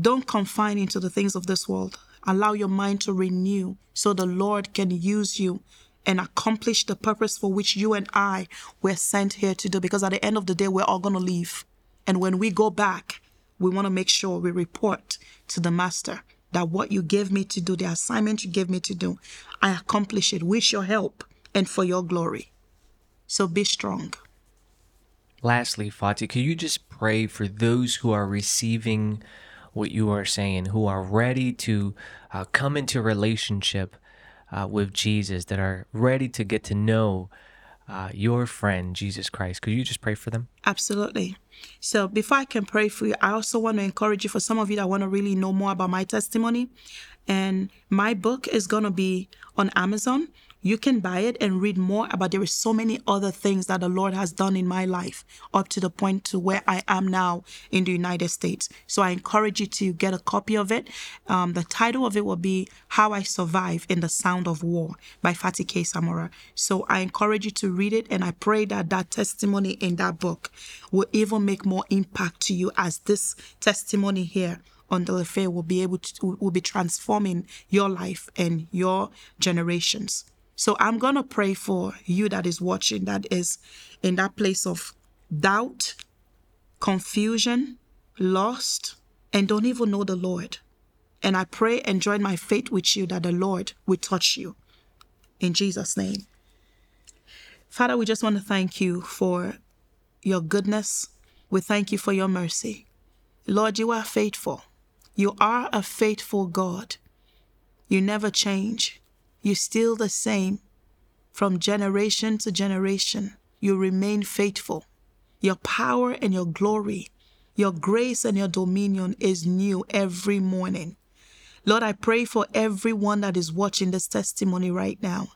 Don't 0.00 0.26
confine 0.26 0.78
into 0.78 1.00
the 1.00 1.10
things 1.10 1.34
of 1.34 1.46
this 1.46 1.68
world. 1.68 1.98
Allow 2.26 2.52
your 2.52 2.68
mind 2.68 3.00
to 3.02 3.12
renew 3.12 3.76
so 3.94 4.12
the 4.12 4.26
Lord 4.26 4.74
can 4.74 4.90
use 4.90 5.40
you 5.40 5.60
and 6.04 6.20
accomplish 6.20 6.84
the 6.86 6.96
purpose 6.96 7.38
for 7.38 7.52
which 7.52 7.76
you 7.76 7.94
and 7.94 8.08
I 8.12 8.48
were 8.82 8.96
sent 8.96 9.34
here 9.34 9.54
to 9.54 9.68
do. 9.68 9.80
Because 9.80 10.02
at 10.02 10.12
the 10.12 10.24
end 10.24 10.36
of 10.36 10.46
the 10.46 10.54
day, 10.54 10.68
we're 10.68 10.84
all 10.84 10.98
going 10.98 11.14
to 11.14 11.20
leave. 11.20 11.64
And 12.06 12.20
when 12.20 12.38
we 12.38 12.50
go 12.50 12.70
back, 12.70 13.20
we 13.58 13.70
want 13.70 13.86
to 13.86 13.90
make 13.90 14.08
sure 14.08 14.38
we 14.38 14.50
report 14.50 15.18
to 15.48 15.60
the 15.60 15.70
Master 15.70 16.22
that 16.52 16.68
what 16.70 16.92
you 16.92 17.02
gave 17.02 17.30
me 17.30 17.44
to 17.44 17.60
do, 17.60 17.76
the 17.76 17.84
assignment 17.86 18.44
you 18.44 18.50
gave 18.50 18.70
me 18.70 18.80
to 18.80 18.94
do, 18.94 19.18
I 19.60 19.72
accomplish 19.72 20.32
it 20.32 20.42
with 20.42 20.72
your 20.72 20.84
help 20.84 21.24
and 21.54 21.68
for 21.68 21.84
your 21.84 22.02
glory. 22.02 22.52
So 23.26 23.46
be 23.46 23.64
strong. 23.64 24.14
Lastly, 25.42 25.88
Fati, 25.90 26.28
could 26.28 26.42
you 26.42 26.54
just 26.54 26.88
pray 26.88 27.26
for 27.26 27.46
those 27.46 27.96
who 27.96 28.10
are 28.10 28.26
receiving 28.26 29.22
what 29.72 29.90
you 29.90 30.10
are 30.10 30.24
saying, 30.24 30.66
who 30.66 30.86
are 30.86 31.02
ready 31.02 31.52
to 31.52 31.94
uh, 32.32 32.44
come 32.46 32.76
into 32.76 33.00
relationship 33.00 33.96
uh, 34.50 34.66
with 34.68 34.92
Jesus, 34.92 35.44
that 35.46 35.58
are 35.58 35.86
ready 35.92 36.28
to 36.28 36.42
get 36.42 36.64
to 36.64 36.74
know 36.74 37.30
uh, 37.88 38.10
your 38.12 38.46
friend, 38.46 38.96
Jesus 38.96 39.30
Christ. 39.30 39.62
Could 39.62 39.72
you 39.72 39.84
just 39.84 40.00
pray 40.00 40.14
for 40.14 40.30
them? 40.30 40.48
Absolutely. 40.66 41.36
So, 41.80 42.08
before 42.08 42.38
I 42.38 42.44
can 42.44 42.64
pray 42.64 42.88
for 42.88 43.06
you, 43.06 43.14
I 43.20 43.30
also 43.30 43.58
want 43.58 43.78
to 43.78 43.84
encourage 43.84 44.24
you 44.24 44.30
for 44.30 44.40
some 44.40 44.58
of 44.58 44.70
you 44.70 44.76
that 44.76 44.88
want 44.88 45.02
to 45.02 45.08
really 45.08 45.34
know 45.34 45.52
more 45.52 45.72
about 45.72 45.90
my 45.90 46.04
testimony. 46.04 46.68
And 47.26 47.70
my 47.90 48.14
book 48.14 48.48
is 48.48 48.66
going 48.66 48.84
to 48.84 48.90
be 48.90 49.28
on 49.56 49.70
Amazon 49.76 50.28
you 50.60 50.76
can 50.76 51.00
buy 51.00 51.20
it 51.20 51.36
and 51.40 51.60
read 51.60 51.78
more 51.78 52.08
about 52.10 52.32
there 52.32 52.42
is 52.42 52.52
so 52.52 52.72
many 52.72 53.00
other 53.06 53.30
things 53.30 53.66
that 53.66 53.80
the 53.80 53.88
lord 53.88 54.12
has 54.12 54.32
done 54.32 54.56
in 54.56 54.66
my 54.66 54.84
life 54.84 55.24
up 55.54 55.68
to 55.68 55.80
the 55.80 55.90
point 55.90 56.24
to 56.24 56.38
where 56.38 56.62
i 56.66 56.82
am 56.88 57.06
now 57.06 57.44
in 57.70 57.84
the 57.84 57.92
united 57.92 58.28
states. 58.28 58.68
So 58.86 59.02
i 59.02 59.10
encourage 59.10 59.60
you 59.60 59.66
to 59.66 59.92
get 59.92 60.14
a 60.14 60.18
copy 60.18 60.56
of 60.56 60.72
it. 60.72 60.88
Um, 61.26 61.52
the 61.52 61.64
title 61.64 62.06
of 62.06 62.16
it 62.16 62.24
will 62.24 62.36
be 62.36 62.68
how 62.88 63.12
i 63.12 63.22
survive 63.22 63.86
in 63.88 64.00
the 64.00 64.08
sound 64.08 64.48
of 64.48 64.62
war 64.62 64.94
by 65.22 65.32
Fati 65.32 65.66
k. 65.66 65.82
Samura. 65.82 66.30
So 66.54 66.84
i 66.88 67.00
encourage 67.00 67.44
you 67.44 67.50
to 67.52 67.70
read 67.70 67.92
it 67.92 68.06
and 68.10 68.24
i 68.24 68.32
pray 68.32 68.64
that 68.66 68.90
that 68.90 69.10
testimony 69.10 69.72
in 69.72 69.96
that 69.96 70.18
book 70.18 70.50
will 70.90 71.06
even 71.12 71.44
make 71.44 71.64
more 71.64 71.84
impact 71.90 72.40
to 72.40 72.54
you 72.54 72.70
as 72.76 72.98
this 72.98 73.34
testimony 73.60 74.24
here 74.24 74.60
on 74.90 75.04
Delafé 75.04 75.52
will 75.52 75.62
be 75.62 75.82
able 75.82 75.98
to 75.98 76.38
will 76.40 76.50
be 76.50 76.60
transforming 76.60 77.46
your 77.68 77.88
life 77.88 78.28
and 78.36 78.66
your 78.70 79.10
generations 79.38 80.24
so 80.58 80.76
I'm 80.80 80.98
going 80.98 81.14
to 81.14 81.22
pray 81.22 81.54
for 81.54 81.94
you 82.04 82.28
that 82.30 82.44
is 82.44 82.60
watching, 82.60 83.04
that 83.04 83.26
is 83.30 83.58
in 84.02 84.16
that 84.16 84.34
place 84.34 84.66
of 84.66 84.92
doubt, 85.38 85.94
confusion, 86.80 87.78
lost, 88.18 88.96
and 89.32 89.46
don't 89.46 89.66
even 89.66 89.92
know 89.92 90.02
the 90.02 90.16
Lord. 90.16 90.58
And 91.22 91.36
I 91.36 91.44
pray 91.44 91.80
and 91.82 92.02
join 92.02 92.20
my 92.20 92.34
faith 92.34 92.72
with 92.72 92.96
you 92.96 93.06
that 93.06 93.22
the 93.22 93.30
Lord 93.30 93.74
will 93.86 93.98
touch 93.98 94.36
you. 94.36 94.56
In 95.38 95.54
Jesus' 95.54 95.96
name. 95.96 96.26
Father, 97.68 97.96
we 97.96 98.04
just 98.04 98.24
want 98.24 98.36
to 98.36 98.42
thank 98.42 98.80
you 98.80 99.00
for 99.02 99.58
your 100.24 100.40
goodness. 100.40 101.08
We 101.50 101.60
thank 101.60 101.92
you 101.92 101.98
for 101.98 102.12
your 102.12 102.26
mercy. 102.26 102.86
Lord, 103.46 103.78
you 103.78 103.92
are 103.92 104.02
faithful. 104.02 104.64
You 105.14 105.36
are 105.40 105.68
a 105.72 105.84
faithful 105.84 106.46
God. 106.46 106.96
You 107.86 108.00
never 108.00 108.28
change. 108.28 109.00
You're 109.42 109.54
still 109.54 109.96
the 109.96 110.08
same. 110.08 110.60
From 111.32 111.58
generation 111.58 112.38
to 112.38 112.50
generation, 112.52 113.36
you 113.60 113.76
remain 113.76 114.22
faithful. 114.22 114.84
Your 115.40 115.56
power 115.56 116.12
and 116.12 116.34
your 116.34 116.46
glory, 116.46 117.08
Your 117.58 117.72
grace 117.72 118.24
and 118.24 118.38
your 118.38 118.46
dominion 118.46 119.16
is 119.18 119.44
new 119.44 119.84
every 119.90 120.38
morning. 120.38 120.94
Lord, 121.66 121.82
I 121.82 121.92
pray 121.92 122.24
for 122.24 122.46
everyone 122.54 123.20
that 123.22 123.36
is 123.36 123.52
watching 123.52 123.90
this 123.90 124.06
testimony 124.06 124.70
right 124.70 124.96
now 125.02 125.32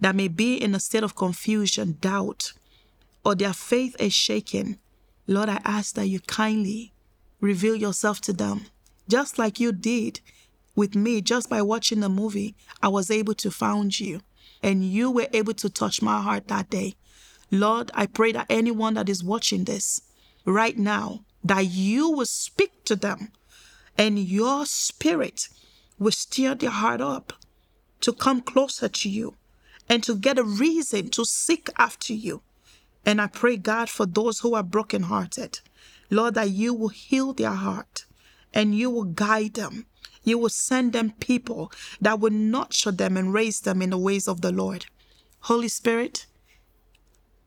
that 0.00 0.16
may 0.16 0.26
be 0.26 0.56
in 0.56 0.74
a 0.74 0.80
state 0.80 1.04
of 1.04 1.14
confusion, 1.14 1.96
doubt, 2.00 2.54
or 3.24 3.36
their 3.36 3.52
faith 3.52 3.94
is 4.00 4.12
shaken. 4.12 4.80
Lord, 5.28 5.48
I 5.48 5.60
ask 5.64 5.94
that 5.94 6.08
you 6.08 6.18
kindly 6.18 6.92
reveal 7.40 7.76
yourself 7.76 8.20
to 8.22 8.32
them, 8.32 8.62
just 9.08 9.38
like 9.38 9.60
you 9.60 9.70
did 9.70 10.20
with 10.74 10.94
me 10.94 11.20
just 11.20 11.48
by 11.48 11.62
watching 11.62 12.00
the 12.00 12.08
movie. 12.08 12.54
I 12.82 12.88
was 12.88 13.10
able 13.10 13.34
to 13.34 13.50
found 13.50 14.00
you, 14.00 14.20
and 14.62 14.84
you 14.84 15.10
were 15.10 15.28
able 15.32 15.54
to 15.54 15.70
touch 15.70 16.02
my 16.02 16.20
heart 16.20 16.48
that 16.48 16.70
day. 16.70 16.94
Lord, 17.50 17.90
I 17.94 18.06
pray 18.06 18.32
that 18.32 18.46
anyone 18.48 18.94
that 18.94 19.08
is 19.08 19.22
watching 19.22 19.64
this 19.64 20.00
right 20.44 20.76
now, 20.76 21.24
that 21.42 21.66
you 21.66 22.10
will 22.10 22.26
speak 22.26 22.84
to 22.84 22.96
them 22.96 23.30
and 23.96 24.18
your 24.18 24.66
spirit 24.66 25.48
will 25.98 26.10
stir 26.10 26.54
their 26.54 26.70
heart 26.70 27.00
up 27.00 27.32
to 28.00 28.12
come 28.12 28.40
closer 28.40 28.88
to 28.88 29.08
you 29.08 29.36
and 29.88 30.02
to 30.02 30.16
get 30.16 30.38
a 30.38 30.44
reason 30.44 31.08
to 31.10 31.24
seek 31.24 31.68
after 31.78 32.12
you. 32.12 32.42
And 33.06 33.20
I 33.20 33.26
pray, 33.26 33.56
God, 33.56 33.88
for 33.90 34.06
those 34.06 34.40
who 34.40 34.54
are 34.54 34.62
brokenhearted, 34.62 35.60
Lord, 36.10 36.34
that 36.34 36.50
you 36.50 36.74
will 36.74 36.88
heal 36.88 37.32
their 37.32 37.50
heart 37.50 38.06
and 38.52 38.74
you 38.74 38.90
will 38.90 39.04
guide 39.04 39.54
them. 39.54 39.86
You 40.24 40.38
will 40.38 40.48
send 40.48 40.92
them 40.92 41.12
people 41.20 41.70
that 42.00 42.18
will 42.18 42.32
nurture 42.32 42.90
them 42.90 43.16
and 43.16 43.32
raise 43.32 43.60
them 43.60 43.82
in 43.82 43.90
the 43.90 43.98
ways 43.98 44.26
of 44.26 44.40
the 44.40 44.52
Lord. 44.52 44.86
Holy 45.40 45.68
Spirit, 45.68 46.26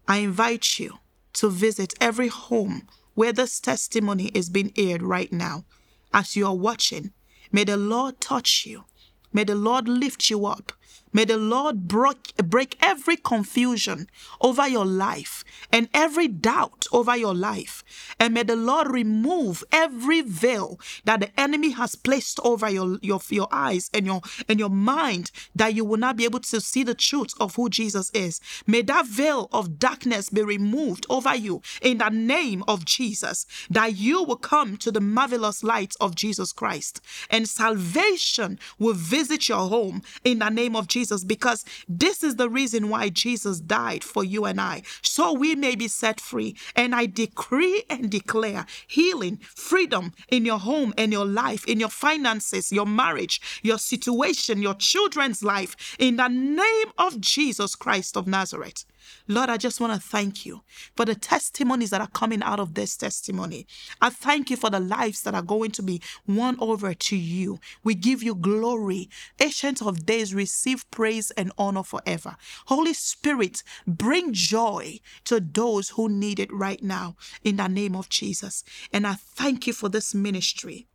I 0.07 0.17
invite 0.17 0.79
you 0.79 0.99
to 1.33 1.49
visit 1.49 1.93
every 1.99 2.27
home 2.27 2.87
where 3.15 3.33
this 3.33 3.59
testimony 3.59 4.27
is 4.33 4.49
being 4.49 4.71
aired 4.77 5.01
right 5.01 5.33
now. 5.33 5.65
As 6.13 6.35
you 6.35 6.45
are 6.45 6.55
watching, 6.55 7.11
may 7.51 7.63
the 7.63 7.77
Lord 7.77 8.21
touch 8.21 8.65
you. 8.65 8.85
May 9.33 9.43
the 9.43 9.55
Lord 9.55 9.87
lift 9.87 10.29
you 10.29 10.45
up. 10.45 10.71
May 11.13 11.25
the 11.25 11.37
Lord 11.37 11.87
break, 11.87 12.77
every 12.81 13.17
confusion 13.17 14.07
over 14.41 14.67
your 14.67 14.85
life 14.85 15.43
and 15.71 15.89
every 15.93 16.27
doubt 16.27 16.85
over 16.91 17.15
your 17.15 17.33
life. 17.33 17.83
And 18.19 18.33
may 18.33 18.43
the 18.43 18.55
Lord 18.55 18.91
remove 18.91 19.63
every 19.71 20.21
veil 20.21 20.79
that 21.05 21.21
the 21.21 21.39
enemy 21.39 21.71
has 21.71 21.95
placed 21.95 22.39
over 22.43 22.69
your, 22.69 22.99
your, 23.01 23.19
your 23.29 23.47
eyes 23.51 23.89
and 23.93 24.05
your, 24.05 24.21
and 24.47 24.59
your 24.59 24.69
mind 24.69 25.31
that 25.55 25.73
you 25.73 25.85
will 25.85 25.97
not 25.97 26.17
be 26.17 26.25
able 26.25 26.39
to 26.41 26.61
see 26.61 26.83
the 26.83 26.93
truth 26.93 27.33
of 27.39 27.55
who 27.55 27.69
Jesus 27.69 28.11
is. 28.11 28.39
May 28.67 28.81
that 28.83 29.07
veil 29.07 29.49
of 29.51 29.79
darkness 29.79 30.29
be 30.29 30.43
removed 30.43 31.05
over 31.09 31.35
you 31.35 31.61
in 31.81 31.97
the 31.97 32.09
name 32.09 32.63
of 32.67 32.85
Jesus, 32.85 33.45
that 33.69 33.95
you 33.95 34.23
will 34.23 34.37
come 34.37 34.77
to 34.77 34.91
the 34.91 35.01
marvelous 35.01 35.63
light 35.63 35.95
of 35.99 36.15
Jesus 36.15 36.51
Christ 36.51 37.01
and 37.29 37.47
salvation 37.47 38.59
will 38.77 38.93
visit 38.93 39.49
your 39.49 39.69
home 39.69 40.01
in 40.23 40.39
the 40.39 40.49
name 40.49 40.75
of 40.77 40.87
Jesus 40.87 41.23
because 41.23 41.65
this 41.87 42.23
is 42.23 42.35
the 42.35 42.49
reason 42.49 42.89
why 42.89 43.09
Jesus 43.09 43.59
died 43.59 44.03
for 44.03 44.23
you 44.23 44.45
and 44.45 44.59
I, 44.61 44.83
so 45.01 45.33
we 45.33 45.55
may 45.55 45.75
be 45.75 45.87
set 45.87 46.19
free. 46.19 46.55
And 46.75 46.93
I 46.93 47.05
decree 47.05 47.83
and 47.89 48.09
declare 48.09 48.65
healing, 48.87 49.37
freedom 49.41 50.13
in 50.29 50.45
your 50.45 50.59
home 50.59 50.93
and 50.97 51.11
your 51.11 51.25
life, 51.25 51.65
in 51.67 51.79
your 51.79 51.89
finances, 51.89 52.71
your 52.71 52.85
marriage, 52.85 53.41
your 53.63 53.77
situation, 53.77 54.61
your 54.61 54.75
children's 54.75 55.43
life, 55.43 55.95
in 55.99 56.17
the 56.17 56.27
name 56.27 56.91
of 56.97 57.19
Jesus 57.19 57.75
Christ 57.75 58.15
of 58.17 58.27
Nazareth. 58.27 58.85
Lord, 59.27 59.49
I 59.49 59.57
just 59.57 59.79
want 59.79 59.93
to 59.93 60.07
thank 60.07 60.45
you 60.45 60.61
for 60.95 61.05
the 61.05 61.15
testimonies 61.15 61.89
that 61.89 62.01
are 62.01 62.07
coming 62.07 62.41
out 62.43 62.59
of 62.59 62.73
this 62.73 62.95
testimony. 62.95 63.67
I 64.01 64.09
thank 64.09 64.49
you 64.49 64.57
for 64.57 64.69
the 64.69 64.79
lives 64.79 65.21
that 65.23 65.33
are 65.33 65.41
going 65.41 65.71
to 65.71 65.83
be 65.83 66.01
won 66.27 66.57
over 66.59 66.93
to 66.93 67.15
you. 67.15 67.59
We 67.83 67.95
give 67.95 68.23
you 68.23 68.35
glory. 68.35 69.09
Ancient 69.39 69.81
of 69.81 70.05
days, 70.05 70.33
receive 70.33 70.89
praise 70.91 71.31
and 71.31 71.51
honor 71.57 71.83
forever. 71.83 72.35
Holy 72.65 72.93
Spirit, 72.93 73.63
bring 73.85 74.33
joy 74.33 74.99
to 75.25 75.39
those 75.39 75.89
who 75.89 76.09
need 76.09 76.39
it 76.39 76.51
right 76.51 76.81
now 76.81 77.15
in 77.43 77.57
the 77.57 77.67
name 77.67 77.95
of 77.95 78.09
Jesus. 78.09 78.63
And 78.91 79.05
I 79.05 79.13
thank 79.15 79.67
you 79.67 79.73
for 79.73 79.89
this 79.89 80.13
ministry 80.13 80.87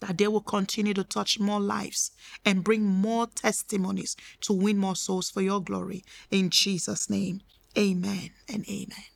that 0.00 0.18
they 0.18 0.28
will 0.28 0.40
continue 0.40 0.94
to 0.94 1.04
touch 1.04 1.38
more 1.38 1.60
lives 1.60 2.10
and 2.44 2.64
bring 2.64 2.84
more 2.84 3.26
testimonies 3.26 4.16
to 4.42 4.52
win 4.52 4.78
more 4.78 4.96
souls 4.96 5.30
for 5.30 5.40
your 5.40 5.62
glory. 5.62 6.04
In 6.30 6.50
Jesus' 6.50 7.08
name, 7.08 7.40
amen 7.76 8.30
and 8.48 8.64
amen. 8.68 9.13